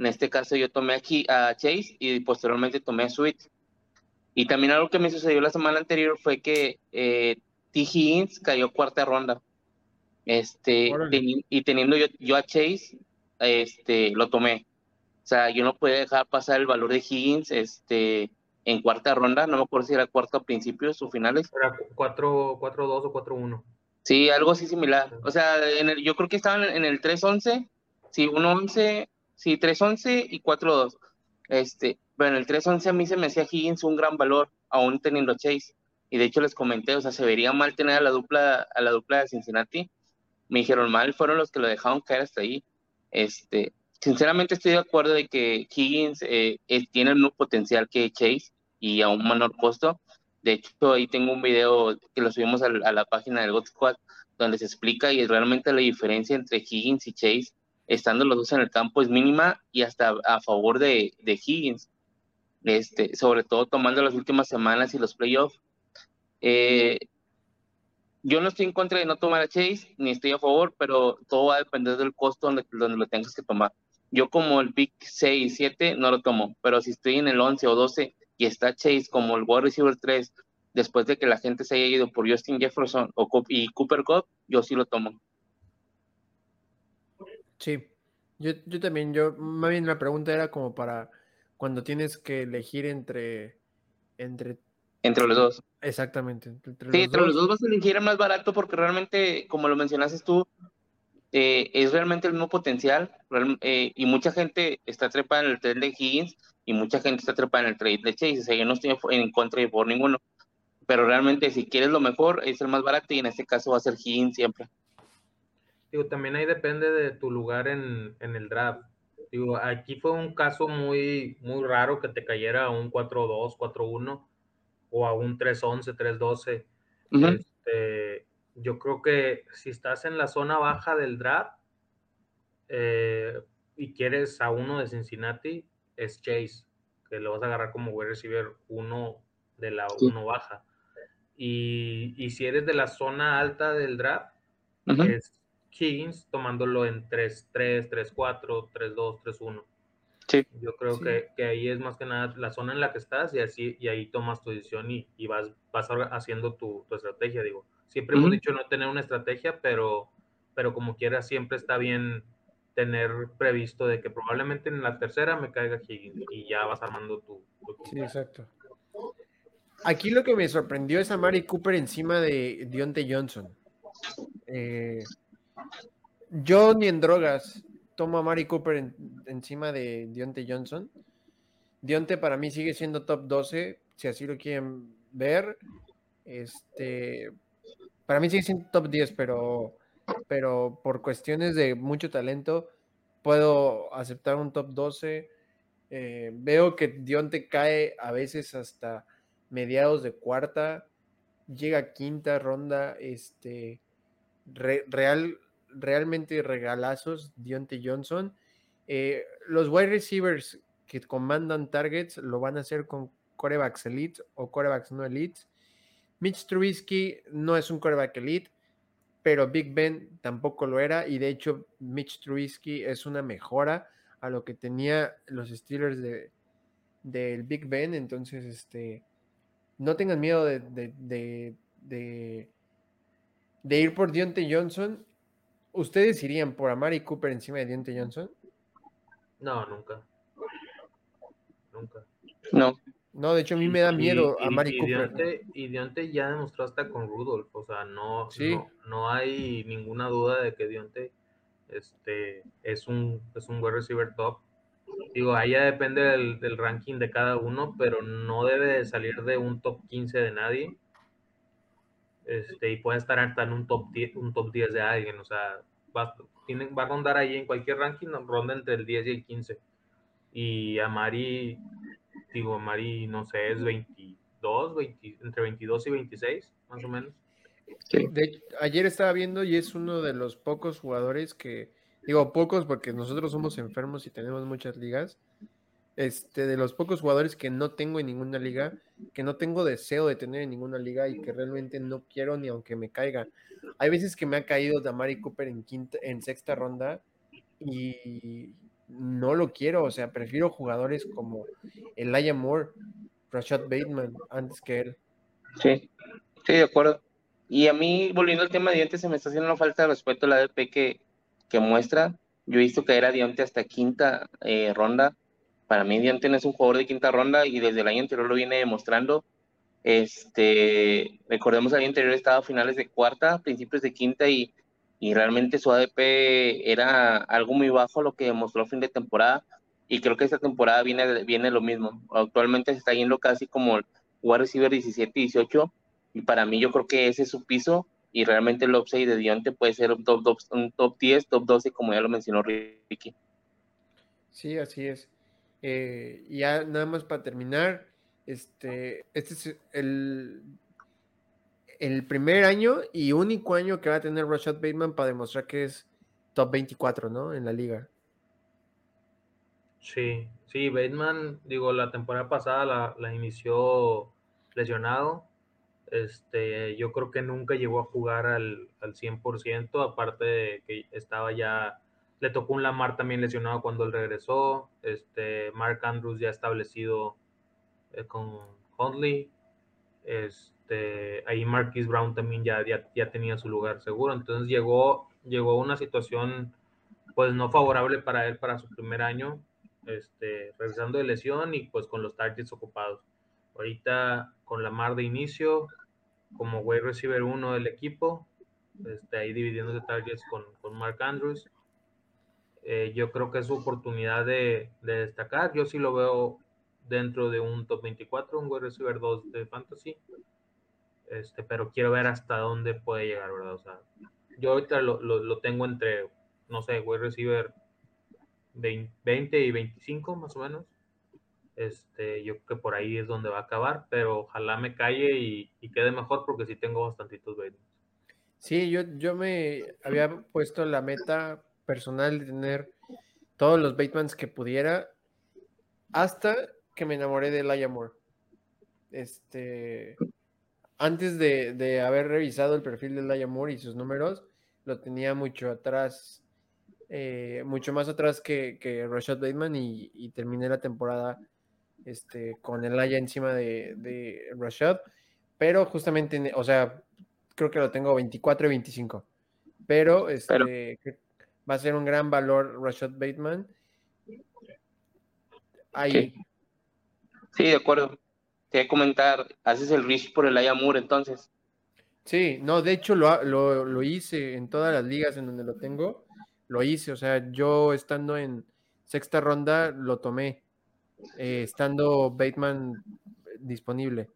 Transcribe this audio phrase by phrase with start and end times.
[0.00, 3.36] En este caso yo tomé aquí a Chase y posteriormente tomé a Sweet.
[4.34, 7.36] Y también algo que me sucedió la semana anterior fue que eh,
[7.70, 7.82] T.
[7.82, 9.40] Higgins cayó cuarta ronda.
[10.26, 10.90] Este,
[11.48, 12.98] y teniendo yo, yo, a Chase,
[13.38, 14.66] este, lo tomé.
[15.22, 18.28] O sea, yo no podía dejar pasar el valor de Higgins este,
[18.64, 21.50] en cuarta ronda, no me acuerdo si era cuarto a principios o finales.
[21.54, 23.62] Era 4-2 o 4-1.
[24.02, 25.12] Sí, algo así similar.
[25.24, 27.68] O sea, en el, yo creo que estaban en el 3-11,
[28.10, 30.96] sí, 1-11, sí, 3-11 y 4-2.
[31.48, 35.00] Este, pero en el 3-11 a mí se me hacía Higgins un gran valor, aún
[35.00, 35.74] teniendo Chase.
[36.08, 38.80] Y de hecho les comenté, o sea, se vería mal tener a la dupla, a
[38.80, 39.90] la dupla de Cincinnati.
[40.48, 42.64] Me dijeron mal, fueron los que lo dejaron caer hasta ahí.
[43.10, 46.58] Este, sinceramente estoy de acuerdo de que Higgins eh,
[46.90, 50.00] tiene el mismo potencial que Chase y a un menor costo.
[50.42, 53.96] De hecho, ahí tengo un video que lo subimos a, la página del God Squad
[54.38, 57.52] donde se explica y realmente la diferencia entre Higgins y Chase,
[57.86, 61.90] estando los dos en el campo, es mínima y hasta a favor de, Higgins.
[62.64, 65.60] Este, sobre todo tomando las últimas semanas y los playoffs.
[66.40, 66.98] Eh,
[68.22, 71.18] yo no estoy en contra de no tomar a Chase, ni estoy a favor, pero
[71.28, 73.72] todo va a depender del costo donde lo tengas que tomar.
[74.10, 77.66] Yo como el pick 6, 7 no lo tomo, pero si estoy en el 11
[77.66, 80.32] o 12 y está Chase como el wide receiver 3,
[80.74, 84.26] después de que la gente se haya ido por Justin Jefferson o, y Cooper Cup,
[84.48, 85.20] yo sí lo tomo.
[87.58, 87.86] Sí,
[88.38, 91.10] yo, yo también, yo, más bien la pregunta era como para
[91.56, 93.58] cuando tienes que elegir entre,
[94.16, 94.58] entre
[95.02, 95.62] entre los dos.
[95.80, 96.50] Exactamente.
[96.50, 99.76] Entre sí, entre los dos vas a elegir el más barato porque realmente, como lo
[99.76, 100.46] mencionaste tú,
[101.32, 103.10] eh, es realmente el mismo potencial
[103.60, 107.34] eh, y mucha gente está trepada en el trade de Higgins y mucha gente está
[107.34, 108.40] trepada en el trade de Chase.
[108.40, 110.18] O sea, yo no estoy en contra de por ninguno.
[110.86, 113.76] Pero realmente, si quieres lo mejor, es el más barato y en este caso va
[113.76, 114.68] a ser Higgins siempre.
[115.92, 118.82] Digo, también ahí depende de tu lugar en, en el draft.
[119.30, 124.24] Digo, aquí fue un caso muy, muy raro que te cayera un 4-2, 4-1
[124.90, 126.64] o a un 3-11, 3-12.
[127.12, 131.58] Este, yo creo que si estás en la zona baja del draft
[132.68, 133.40] eh,
[133.76, 135.66] y quieres a uno de Cincinnati,
[135.96, 136.64] es Chase,
[137.08, 139.18] que lo vas a agarrar como wide receiver uno
[139.58, 140.64] de la uno baja.
[141.36, 144.34] Y, y, si eres de la zona alta del draft,
[144.86, 145.40] es
[145.70, 149.64] Kings tomándolo en 3-3, 3-4, 3-2, 3-1.
[150.60, 153.34] Yo creo que, que, ahí es más que nada la zona en la que estás
[153.34, 157.42] y así y ahí tomas tu decisión y, y vas, vas haciendo tu, tu, estrategia,
[157.42, 157.66] digo.
[157.90, 160.08] Siempre hemos dicho no tener una estrategia, pero,
[160.54, 162.22] pero como quieras siempre está bien
[162.74, 167.18] tener previsto de que probablemente en la tercera me caiga Higgins y ya vas armando
[167.20, 167.42] tu,
[167.90, 168.46] Sí, exacto.
[169.84, 173.48] Aquí lo que me sorprendió es a Mari Cooper encima de Dionte Johnson.
[174.46, 175.02] Eh,
[176.30, 177.64] yo ni en drogas
[177.96, 178.92] tomo a Mari Cooper
[179.26, 180.90] encima de Dionte Johnson.
[181.82, 185.58] Dionte para mí sigue siendo top 12, si así lo quieren ver.
[186.24, 187.32] Este,
[188.10, 189.76] para mí sigue siendo top 10, pero,
[190.26, 192.68] pero por cuestiones de mucho talento
[193.22, 195.30] puedo aceptar un top 12.
[195.90, 199.06] Eh, veo que Dionte cae a veces hasta
[199.48, 200.88] mediados de cuarta,
[201.46, 203.80] llega a quinta ronda, este,
[204.44, 208.34] real, realmente regalazos Dionte Johnson.
[208.88, 214.50] Eh, los wide receivers que comandan targets lo van a hacer con corebacks elite o
[214.50, 215.42] corebacks no elite.
[216.20, 218.50] Mitch Trubisky no es un coreback elite,
[219.22, 224.30] pero Big Ben tampoco lo era y de hecho Mitch Trubisky es una mejora a
[224.30, 226.30] lo que tenía los Steelers de
[227.02, 229.02] del Big Ben, entonces este
[229.78, 231.56] no tengan miedo de, de,
[233.62, 235.04] de ir por Dionte Johnson
[235.72, 238.30] ¿Ustedes irían por Amari Cooper encima de Diente Johnson?
[239.38, 240.02] No, nunca.
[241.72, 242.04] Nunca.
[242.52, 242.78] No.
[243.12, 245.42] No, de hecho a mí me da miedo a Amari Cooper.
[245.52, 248.28] y Dionte ya demostró hasta con Rudolph, o sea, no,
[248.88, 251.10] no, hay ninguna duda de que Dionte
[251.68, 254.38] este, es un, es un wide receiver top.
[255.14, 259.22] Digo, ahí ya depende del, del, ranking de cada uno, pero no debe de salir
[259.22, 260.76] de un top 15 de nadie
[262.30, 265.24] este, y puede estar hasta en un top 10, un top 10 de alguien, o
[265.24, 265.60] sea,
[265.96, 266.14] va,
[266.78, 269.58] va a rondar ahí en cualquier ranking, ronda entre el 10 y el 15.
[270.32, 271.58] Y a Mari,
[272.32, 274.76] digo, Mari, no sé, es 22,
[275.22, 277.12] entre 22 y 26, más o menos.
[278.60, 281.70] ayer estaba viendo y es uno de los pocos jugadores que,
[282.06, 285.18] digo pocos porque nosotros somos enfermos y tenemos muchas ligas,
[285.96, 288.72] este, de los pocos jugadores que no tengo en ninguna liga,
[289.12, 292.48] que no tengo deseo de tener en ninguna liga y que realmente no quiero ni
[292.48, 293.28] aunque me caiga.
[293.78, 297.02] Hay veces que me ha caído Damari Cooper en, quinta, en sexta ronda
[297.58, 298.54] y
[298.98, 301.46] no lo quiero, o sea, prefiero jugadores como
[301.96, 302.68] Elijah Moore,
[303.30, 304.96] Rashad Bateman, antes que él.
[305.62, 305.88] Sí,
[306.46, 307.00] sí, de acuerdo.
[307.48, 309.88] Y a mí, volviendo al tema de dientes, se me está haciendo una falta de
[309.88, 311.00] respeto a la ADP que,
[311.48, 312.14] que muestra.
[312.46, 315.14] Yo he visto que era Dionte hasta quinta eh, ronda
[315.70, 318.34] para mí Dionte es un jugador de quinta ronda y desde el año anterior lo
[318.34, 319.24] viene demostrando.
[319.84, 324.52] Este, recordemos el año anterior estaba a finales de cuarta, principios de quinta y,
[325.00, 325.98] y realmente su ADP
[326.70, 329.44] era algo muy bajo lo que demostró a fin de temporada
[329.88, 332.00] y creo que esta temporada viene, viene lo mismo.
[332.12, 333.86] Actualmente se está yendo casi como el
[334.22, 335.72] wide receiver 17-18
[336.12, 339.16] y para mí yo creo que ese es su piso y realmente el upside de
[339.16, 342.42] Dionte puede ser un top, top, un top 10, top 12 como ya lo mencionó
[342.42, 343.14] Ricky.
[344.30, 345.08] Sí, así es.
[345.62, 347.86] Eh, ya nada más para terminar,
[348.26, 350.42] este, este es el,
[351.80, 355.64] el primer año y único año que va a tener Rashad Bateman para demostrar que
[355.64, 355.88] es
[356.34, 357.32] top 24, ¿no?
[357.32, 357.88] En la liga.
[359.80, 364.12] Sí, sí, Bateman, digo, la temporada pasada la, inició
[364.54, 365.24] lesionado.
[365.90, 371.32] Este, yo creo que nunca llegó a jugar al, al 100%, aparte de que estaba
[371.32, 371.80] ya,
[372.20, 377.16] le tocó un Lamar también lesionado cuando él regresó, este, Mark Andrews ya establecido
[377.94, 378.38] eh, con
[378.76, 379.30] Huntley,
[380.70, 385.76] este, ahí Marquis Brown también ya, ya, tenía su lugar seguro, entonces llegó, llegó una
[385.76, 386.54] situación
[387.16, 389.40] pues no favorable para él para su primer año,
[389.86, 393.00] este, regresando de lesión y pues con los targets ocupados.
[393.56, 395.66] Ahorita con la mar de inicio,
[396.36, 398.28] como wide receiver uno del equipo,
[398.86, 401.50] este, ahí dividiendo de targets con, con Mark Andrews.
[402.62, 405.52] Eh, yo creo que es su oportunidad de, de, destacar.
[405.52, 406.38] Yo sí lo veo
[406.88, 409.96] dentro de un top 24, un wide receiver 2 de fantasy.
[411.10, 413.54] Este, pero quiero ver hasta dónde puede llegar, ¿verdad?
[413.54, 413.80] O sea,
[414.38, 416.08] yo ahorita lo, lo, tengo entre,
[416.48, 417.52] no sé, wide receiver
[418.54, 420.66] 20 y 25 más o menos.
[421.56, 425.18] Este, yo creo que por ahí es donde va a acabar, pero ojalá me calle
[425.18, 427.70] y, y quede mejor porque sí tengo bastantitos Batemans.
[428.38, 432.70] Sí, yo, yo me había puesto la meta personal de tener
[433.36, 434.88] todos los Batemans que pudiera
[435.92, 436.36] hasta
[436.74, 437.68] que me enamoré de Laia.
[438.90, 439.96] Este,
[440.80, 444.24] antes de, de, haber revisado el perfil de Laia Moore y sus números,
[444.64, 446.24] lo tenía mucho atrás,
[446.88, 451.18] eh, mucho más atrás que, que Rashad Bateman y, y terminé la temporada
[451.84, 454.78] este, con el Aya encima de, de, Rashad,
[455.36, 456.82] pero justamente, o sea,
[457.34, 459.04] creo que lo tengo 24 y 25,
[459.66, 460.96] pero, este, pero...
[461.48, 463.46] va a ser un gran valor Rashad Bateman.
[465.74, 465.92] Ahí.
[465.92, 466.14] Sí.
[467.36, 467.98] sí, de acuerdo.
[468.50, 471.30] Te voy a comentar, haces el reach por el Aya Moore entonces.
[472.04, 475.54] Sí, no, de hecho lo, lo, lo, hice en todas las ligas en donde lo
[475.54, 476.06] tengo,
[476.48, 478.44] lo hice, o sea, yo estando en
[478.86, 480.42] sexta ronda lo tomé
[481.18, 482.82] eh, estando Bateman
[483.38, 484.08] disponible.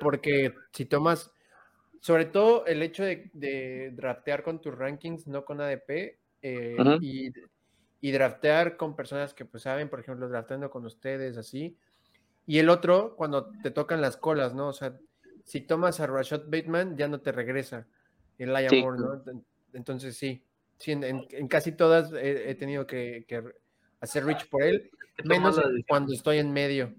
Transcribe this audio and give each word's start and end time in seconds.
Porque 0.00 0.54
si 0.72 0.86
tomas, 0.86 1.30
sobre 2.00 2.24
todo 2.24 2.66
el 2.66 2.82
hecho 2.82 3.04
de, 3.04 3.30
de 3.34 3.92
draftear 3.94 4.42
con 4.42 4.60
tus 4.60 4.74
rankings, 4.74 5.26
no 5.26 5.44
con 5.44 5.60
ADP, 5.60 6.18
eh, 6.42 6.76
uh 6.78 6.82
-huh. 6.82 6.98
y, 7.02 7.30
y, 8.00 8.10
draftear 8.12 8.76
con 8.76 8.96
personas 8.96 9.34
que 9.34 9.44
pues 9.44 9.64
saben, 9.64 9.90
por 9.90 10.00
ejemplo, 10.00 10.28
drafteando 10.28 10.70
con 10.70 10.86
ustedes, 10.86 11.36
así. 11.36 11.76
Y 12.46 12.58
el 12.58 12.68
otro, 12.68 13.14
cuando 13.16 13.50
te 13.62 13.70
tocan 13.70 14.00
las 14.00 14.16
colas, 14.16 14.54
¿no? 14.54 14.68
O 14.68 14.72
sea, 14.72 14.98
si 15.44 15.60
tomas 15.60 16.00
a 16.00 16.06
Rashad 16.06 16.42
Bateman, 16.46 16.96
ya 16.96 17.08
no 17.08 17.20
te 17.20 17.32
regresa 17.32 17.86
el 18.38 18.52
Lion 18.54 18.68
sí. 18.70 18.82
¿no? 18.82 19.22
Entonces 19.72 20.16
sí, 20.16 20.44
sí 20.78 20.92
en, 20.92 21.04
en, 21.04 21.26
en 21.30 21.48
casi 21.48 21.72
todas 21.72 22.12
he, 22.12 22.50
he 22.50 22.54
tenido 22.54 22.86
que, 22.86 23.24
que 23.28 23.42
hacer 24.00 24.24
reach 24.24 24.48
por 24.48 24.62
él, 24.62 24.90
menos 25.24 25.60
cuando 25.88 26.12
estoy 26.12 26.38
en 26.38 26.52
medio. 26.52 26.94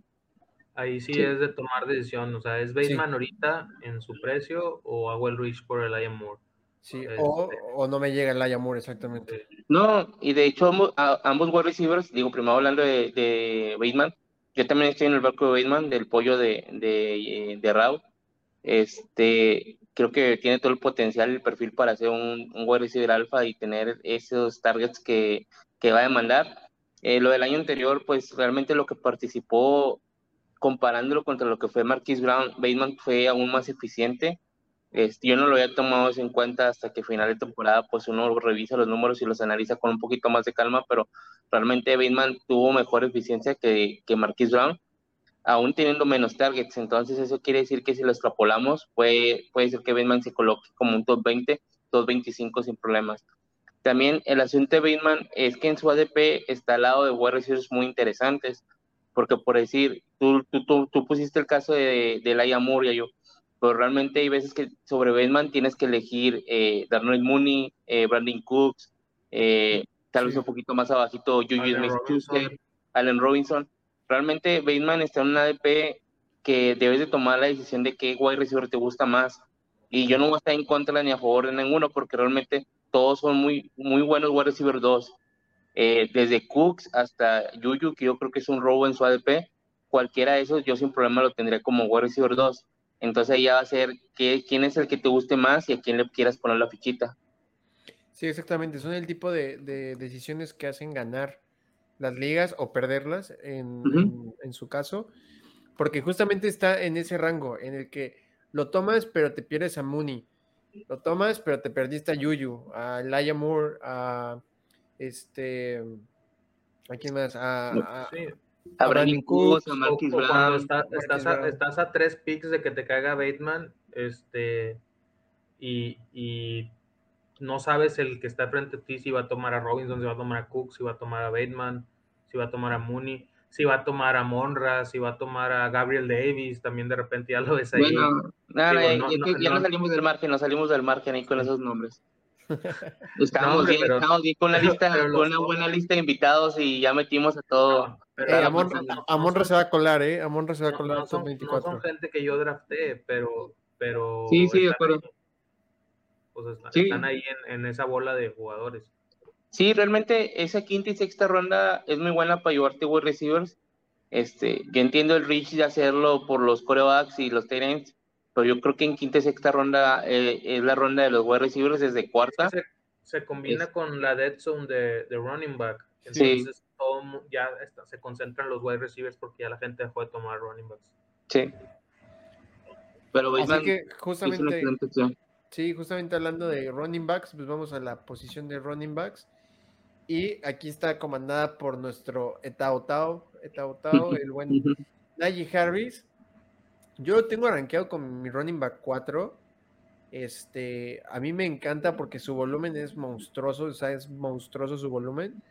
Ahí 0.74 1.02
sí, 1.02 1.14
sí, 1.14 1.22
es 1.22 1.40
de 1.40 1.50
tomar 1.50 1.86
decisión, 1.86 2.34
o 2.34 2.42
sea, 2.42 2.60
¿es 2.60 2.74
Bateman 2.74 3.10
sí. 3.10 3.14
ahorita 3.14 3.68
en 3.82 4.02
su 4.02 4.14
precio 4.22 4.80
o 4.84 5.12
hago 5.12 5.28
el 5.28 5.38
reach 5.38 5.66
por 5.66 5.84
el 5.84 5.92
Lion 5.92 6.18
Moore? 6.18 6.40
Sí, 6.80 7.02
este... 7.02 7.18
o, 7.20 7.50
o, 7.76 7.88
no 7.88 8.00
me 8.00 8.12
llega 8.12 8.32
el 8.32 8.40
Lion 8.40 8.62
Moore, 8.62 8.80
exactamente. 8.80 9.48
No, 9.68 10.18
y 10.22 10.34
de 10.34 10.46
hecho 10.46 10.68
ambos, 10.68 10.94
a, 10.96 11.20
ambos 11.24 11.50
wide 11.50 11.64
receivers, 11.64 12.12
digo, 12.12 12.32
primero 12.32 12.54
hablando 12.54 12.82
de, 12.82 13.12
de 13.12 13.76
Bateman, 13.80 14.16
yo 14.56 14.68
también 14.68 14.92
estoy 14.92 15.08
en 15.08 15.14
el 15.14 15.22
barco 15.22 15.46
de 15.46 15.62
Bateman, 15.64 15.90
del 15.90 16.08
pollo 16.08 16.38
de, 16.38 16.68
de, 16.72 17.58
de 17.62 17.74
Raúl. 17.74 18.02
Este, 18.64 19.78
creo 19.94 20.12
que 20.12 20.38
tiene 20.38 20.60
todo 20.60 20.72
el 20.72 20.80
potencial, 20.80 21.30
el 21.30 21.42
perfil 21.42 21.74
para 21.74 21.96
ser 21.96 22.10
un, 22.10 22.52
un 22.54 22.64
wide 22.68 22.80
receiver 22.80 23.12
alfa 23.12 23.46
y 23.46 23.54
tener 23.54 24.00
esos 24.04 24.62
targets 24.62 25.00
que, 25.00 25.48
que 25.80 25.92
va 25.92 26.00
a 26.00 26.04
demandar. 26.04 26.70
Eh, 27.02 27.20
lo 27.20 27.32
del 27.32 27.44
año 27.44 27.58
anterior, 27.58 28.04
pues 28.06 28.32
realmente 28.36 28.76
lo 28.76 28.86
que 28.86 28.96
participó, 28.96 30.02
comparándolo 30.60 31.24
contra 31.24 31.48
lo 31.48 31.58
que 31.58 31.68
fue 31.68 31.84
Marquis 31.84 32.22
Brown, 32.22 32.52
Bateman 32.58 32.98
fue 32.98 33.28
aún 33.28 33.52
más 33.52 33.70
eficiente. 33.70 34.40
Este, 34.92 35.30
yo 35.30 35.38
no 35.38 35.48
lo 35.48 35.54
había 35.54 35.74
tomado 35.74 36.12
en 36.18 36.30
cuenta 36.30 36.68
hasta 36.68 36.92
que 36.92 37.04
final 37.04 37.30
de 37.30 37.38
temporada, 37.38 37.84
pues 37.90 38.10
uno 38.10 38.38
revisa 38.40 38.76
los 38.76 38.88
números 38.88 39.22
y 39.22 39.26
los 39.26 39.40
analiza 39.40 39.78
con 39.78 39.92
un 39.92 40.00
poquito 40.00 40.30
más 40.30 40.44
de 40.44 40.54
calma, 40.54 40.84
pero 40.88 41.08
realmente 41.50 41.96
Bateman 41.96 42.38
tuvo 42.48 42.74
mejor 42.74 43.06
eficiencia 43.06 43.56
que, 43.56 44.04
que 44.06 44.16
Marquis 44.18 44.52
Brown, 44.52 44.80
aún 45.46 45.74
teniendo 45.74 46.06
menos 46.06 46.36
targets. 46.36 46.78
Entonces, 46.78 47.20
eso 47.20 47.42
quiere 47.42 47.60
decir 47.60 47.84
que 47.84 47.96
si 47.96 48.04
lo 48.04 48.12
extrapolamos, 48.12 48.90
puede, 48.94 49.46
puede 49.54 49.70
ser 49.70 49.82
que 49.82 49.94
Bateman 49.94 50.24
se 50.24 50.34
coloque 50.34 50.70
como 50.76 50.96
un 50.96 51.06
top 51.06 51.24
20, 51.24 51.62
top 51.90 52.06
25 52.08 52.64
sin 52.64 52.76
problemas. 52.76 53.26
También 53.84 54.22
el 54.26 54.42
asunto 54.42 54.76
de 54.76 54.82
Bateman 54.82 55.30
es 55.36 55.58
que 55.58 55.70
en 55.70 55.78
su 55.78 55.90
ADP 55.90 56.44
está 56.48 56.76
al 56.76 56.84
lado 56.84 57.06
de 57.06 57.12
wide 57.12 57.32
receivers 57.32 57.72
muy 57.72 57.86
interesantes, 57.86 58.64
porque 59.14 59.38
por 59.38 59.58
decir, 59.58 60.04
tú, 60.20 60.44
tú, 60.52 60.88
tú, 60.88 61.06
pusiste 61.08 61.40
el 61.40 61.46
caso 61.46 61.74
de, 61.74 62.22
de 62.24 62.36
Laia 62.36 62.60
Moore 62.60 62.96
yo, 62.96 63.08
pero 63.62 63.76
realmente 63.76 64.20
hay 64.20 64.28
veces 64.28 64.56
que 64.56 64.70
sobre 64.86 65.12
Bateman 65.12 65.52
tienes 65.52 65.76
que 65.76 65.86
elegir 65.86 66.44
eh, 66.48 66.88
Darnell 66.90 67.22
Mooney, 67.22 67.72
eh, 67.86 68.08
Brandon 68.08 68.42
Cooks, 68.42 68.92
eh, 69.30 69.86
tal 70.10 70.26
vez 70.26 70.34
sí. 70.34 70.40
un 70.40 70.46
poquito 70.46 70.74
más 70.74 70.90
abajito 70.90 71.44
Juju 71.44 71.76
Smith-Schuster, 71.76 72.60
Allen 72.94 73.20
Robinson. 73.20 73.70
Realmente 74.10 74.62
Bateman 74.62 75.04
está 75.04 75.22
en 75.22 75.28
un 75.28 75.38
ADP 75.38 76.02
que 76.42 76.74
debes 76.74 76.98
de 76.98 77.06
tomar 77.06 77.38
la 77.38 77.48
decisión 77.48 77.84
de 77.84 77.96
qué 77.96 78.18
wide 78.20 78.38
receiver 78.38 78.68
te 78.68 78.78
gusta 78.78 79.06
más. 79.06 79.40
Y 79.92 80.08
yo 80.08 80.18
no 80.18 80.26
voy 80.26 80.36
a 80.36 80.38
estar 80.38 80.56
en 80.56 80.66
contra 80.66 81.04
ni 81.04 81.12
a 81.12 81.18
favor 81.20 81.46
de 81.46 81.54
ninguno, 81.54 81.92
porque 81.92 82.18
realmente 82.18 82.66
todos 82.90 83.20
son 83.20 83.38
muy, 83.38 83.72
muy 83.76 84.02
buenos 84.02 84.32
wide 84.32 84.46
receiver 84.46 84.80
2. 84.80 85.14
Eh, 85.76 86.10
desde 86.12 86.48
Cooks 86.48 86.90
hasta 86.96 87.52
Yuyu, 87.60 87.94
que 87.94 88.06
yo 88.06 88.18
creo 88.18 88.32
que 88.32 88.40
es 88.40 88.50
un 88.50 88.60
robo 88.60 88.88
en 88.88 88.96
su 88.96 89.06
ADP, 89.06 89.52
cualquiera 89.88 90.34
de 90.34 90.42
esos 90.42 90.66
yo 90.66 90.76
sin 90.76 90.92
problema 90.92 91.22
lo 91.22 91.30
tendría 91.30 91.62
como 91.62 91.84
wide 91.84 92.08
receiver 92.08 92.36
2. 92.36 92.66
Entonces 93.02 93.36
ahí 93.36 93.44
ya 93.44 93.56
va 93.56 93.60
a 93.60 93.66
ser 93.66 93.90
que, 94.16 94.46
quién 94.48 94.64
es 94.64 94.78
el 94.78 94.88
que 94.88 94.98
te 94.98 95.10
guste 95.10 95.36
más 95.36 95.68
y 95.68 95.74
a 95.74 95.82
quién 95.82 95.98
le 95.98 96.10
quieras 96.10 96.38
poner 96.38 96.58
la 96.58 96.70
fichita. 96.70 97.18
Sí, 98.14 98.28
exactamente. 98.28 98.80
Son 98.80 98.94
el 98.94 99.08
tipo 99.08 99.32
de, 99.32 99.58
de 99.58 99.96
decisiones 99.96 100.54
que 100.54 100.68
hacen 100.68 100.94
ganar 100.94 101.42
las 101.98 102.14
ligas 102.14 102.56
o 102.58 102.72
perderlas 102.72 103.34
en, 103.44 103.80
uh 103.80 103.84
-huh. 103.84 104.02
en, 104.02 104.36
en, 104.44 104.54
su 104.54 104.70
caso, 104.70 105.08
porque 105.78 106.02
justamente 106.02 106.48
está 106.48 106.82
en 106.82 106.98
ese 106.98 107.18
rango 107.18 107.60
en 107.60 107.76
el 107.76 107.90
que 107.90 108.16
lo 108.52 108.70
tomas 108.70 109.06
pero 109.06 109.34
te 109.34 109.44
pierdes 109.44 109.78
a 109.78 109.84
Mooney, 109.84 110.26
lo 110.88 111.00
tomas, 111.00 111.40
pero 111.40 111.62
te 111.62 111.70
perdiste 111.70 112.12
a 112.12 112.16
Yuyu, 112.16 112.72
a 112.74 113.02
Laia 113.04 113.34
Moore, 113.34 113.78
a 113.82 114.40
este. 115.00 115.84
¿A 116.90 116.98
quién 116.98 117.14
más? 117.14 117.36
A, 117.36 117.70
a, 117.70 118.10
sí. 118.64 118.76
a, 118.78 118.86
a 118.86 118.88
Brandon 118.88 119.22
Cooks, 119.22 119.68
a 119.68 119.76
Marquis 119.76 120.12
Brown. 120.12 120.56
Está, 120.56 120.86
estás, 120.92 121.26
a, 121.26 121.48
estás, 121.48 121.78
a, 121.78 121.92
tres 121.92 122.16
picks 122.16 122.50
de 122.50 122.62
que 122.62 122.72
te 122.72 122.86
caiga 122.86 123.16
Bateman, 123.16 123.74
este. 123.92 124.80
Y, 125.60 125.98
y, 126.14 126.72
no 127.40 127.60
sabes 127.60 127.98
el 128.00 128.20
que 128.20 128.28
está 128.28 128.48
frente 128.50 128.78
a 128.78 128.80
ti 128.82 129.00
si 129.00 129.12
va 129.12 129.22
a 129.22 129.28
tomar 129.28 129.54
a 129.54 129.60
Robinson, 129.60 130.00
si 130.00 130.06
va 130.06 130.14
a 130.14 130.18
tomar 130.18 130.38
a 130.38 130.48
Cook, 130.48 130.74
si 130.74 130.84
va 130.84 130.92
a 130.92 130.98
tomar 130.98 131.24
a 131.24 131.30
Bateman, 131.32 131.88
si 132.28 132.38
va 132.38 132.46
a 132.46 132.52
tomar 132.52 132.74
a 132.74 132.78
Mooney 132.78 133.28
si 133.52 133.66
va 133.66 133.76
a 133.76 133.84
tomar 133.84 134.16
a 134.16 134.24
Monra, 134.24 134.86
si 134.86 134.98
va 134.98 135.10
a 135.10 135.18
tomar 135.18 135.52
a 135.52 135.70
Gabriel 135.70 136.08
Davis, 136.08 136.62
también 136.62 136.88
de 136.88 136.96
repente 136.96 137.34
ya 137.34 137.42
lo 137.42 137.56
ves 137.56 137.74
ahí. 137.74 137.82
Bueno, 137.82 138.34
nada, 138.48 138.80
Digo, 138.80 139.08
no, 139.10 139.18
no, 139.18 139.38
ya 139.38 139.50
no, 139.50 139.56
no, 139.56 139.62
salimos 139.62 139.90
del 139.92 140.02
margen, 140.02 140.32
nos 140.32 140.40
salimos 140.40 140.70
del 140.70 140.84
margen 140.84 141.16
ahí 141.16 141.26
con 141.26 141.40
esos 141.42 141.60
nombres. 141.60 142.02
Estamos, 143.20 143.68
bien, 143.68 143.82
pero, 143.82 143.96
estamos 143.96 144.22
bien 144.22 144.36
con 144.40 144.52
la 144.54 144.58
lista, 144.62 144.90
con 145.12 145.28
una 145.28 145.40
buena 145.40 145.68
lista 145.68 145.94
de 145.94 146.00
invitados 146.00 146.58
y 146.58 146.80
ya 146.80 146.94
metimos 146.94 147.38
a 147.38 147.42
todo. 147.42 148.00
Pero 148.26 148.38
eh, 148.40 148.46
a, 148.46 148.50
Monra, 149.18 149.46
se 149.46 149.54
va 149.54 149.60
a 149.62 149.70
colar, 149.70 150.02
¿eh? 150.02 150.22
A 150.22 150.28
Monra 150.30 150.56
se 150.56 150.64
va 150.64 150.70
a 150.70 150.74
colar 150.74 151.00
no, 151.00 151.06
son, 151.06 151.24
24. 151.24 151.58
no 151.72 151.80
son 151.80 151.82
gente 151.82 152.10
que 152.10 152.24
yo 152.24 152.38
drafté, 152.38 152.96
pero, 153.06 153.54
pero 153.78 154.26
Sí, 154.30 154.48
sí, 154.50 154.60
de 154.62 154.66
están 154.68 154.74
acuerdo. 154.76 155.02
sea, 156.44 156.52
están, 156.54 156.72
Sí. 156.74 156.82
están 156.82 157.06
ahí 157.06 157.24
en, 157.48 157.54
en 157.54 157.66
esa 157.66 157.86
bola 157.86 158.16
de 158.16 158.30
jugadores. 158.30 158.84
Sí, 159.50 159.74
realmente 159.74 160.42
esa 160.44 160.64
quinta 160.64 160.90
y 160.92 160.96
sexta 160.96 161.28
ronda 161.28 161.84
es 161.88 161.98
muy 161.98 162.12
buena 162.12 162.42
para 162.42 162.54
llevarte 162.54 162.86
wide 162.86 163.04
receivers. 163.06 163.58
Este, 164.10 164.62
yo 164.72 164.82
entiendo 164.82 165.16
el 165.16 165.26
reach 165.26 165.52
de 165.52 165.64
hacerlo 165.64 166.26
por 166.26 166.42
los 166.42 166.62
corebacks 166.64 167.20
y 167.20 167.30
los 167.30 167.48
tight 167.48 167.64
ends, 167.64 167.96
pero 168.34 168.46
yo 168.46 168.60
creo 168.62 168.76
que 168.76 168.86
en 168.86 168.96
quinta 168.96 169.18
y 169.18 169.22
sexta 169.22 169.52
ronda 169.52 170.04
eh, 170.06 170.42
es 170.44 170.64
la 170.64 170.76
ronda 170.76 171.04
de 171.04 171.12
los 171.12 171.26
wide 171.26 171.40
receivers 171.40 171.80
desde 171.80 172.10
cuarta. 172.10 172.50
Se, 172.50 172.64
se 173.04 173.26
combina 173.26 173.66
Es- 173.66 173.70
con 173.72 174.02
la 174.02 174.16
dead 174.16 174.38
zone 174.40 174.68
de, 174.68 175.04
de 175.06 175.16
running 175.18 175.58
back. 175.58 175.86
Sí. 176.12 176.46
Todo 176.82 177.24
ya 177.30 177.48
está- 177.64 177.86
se 177.86 178.00
concentran 178.00 178.50
los 178.50 178.64
wide 178.64 178.80
receivers 178.80 179.16
porque 179.16 179.44
ya 179.44 179.50
la 179.50 179.60
gente 179.60 179.84
dejó 179.84 180.02
de 180.02 180.08
tomar 180.08 180.40
running 180.40 180.68
backs. 180.68 180.82
Sí. 181.28 181.54
Pero 183.14 183.30
Así 183.36 183.42
Bateman 183.42 183.64
que 183.64 183.86
justamente, 184.00 184.64
sí, 185.52 185.74
justamente 185.76 186.16
hablando 186.16 186.48
de 186.48 186.72
running 186.72 187.06
backs, 187.06 187.36
pues 187.36 187.48
vamos 187.48 187.72
a 187.72 187.80
la 187.80 188.04
posición 188.04 188.48
de 188.48 188.58
running 188.58 188.96
backs. 188.96 189.28
Y 190.08 190.44
aquí 190.44 190.70
está 190.70 190.98
comandada 190.98 191.60
por 191.60 191.78
nuestro 191.78 192.40
Etaotao, 192.42 193.32
Etaotao, 193.44 194.16
el 194.16 194.32
buen. 194.32 194.64
Najee 195.18 195.56
Harris. 195.56 196.08
Yo 196.98 197.16
lo 197.16 197.28
tengo 197.28 197.48
rankeado 197.48 197.90
con 197.90 198.24
mi 198.24 198.30
running 198.32 198.60
back 198.60 198.80
4. 198.82 199.38
Este, 200.12 201.04
a 201.10 201.20
mí 201.20 201.32
me 201.32 201.46
encanta 201.46 201.96
porque 201.96 202.18
su 202.18 202.34
volumen 202.34 202.76
es 202.76 202.98
monstruoso, 202.98 203.66
o 203.66 203.74
sea, 203.74 203.92
es 203.92 204.10
monstruoso 204.10 204.80
su 204.80 204.90
volumen. 204.90 205.42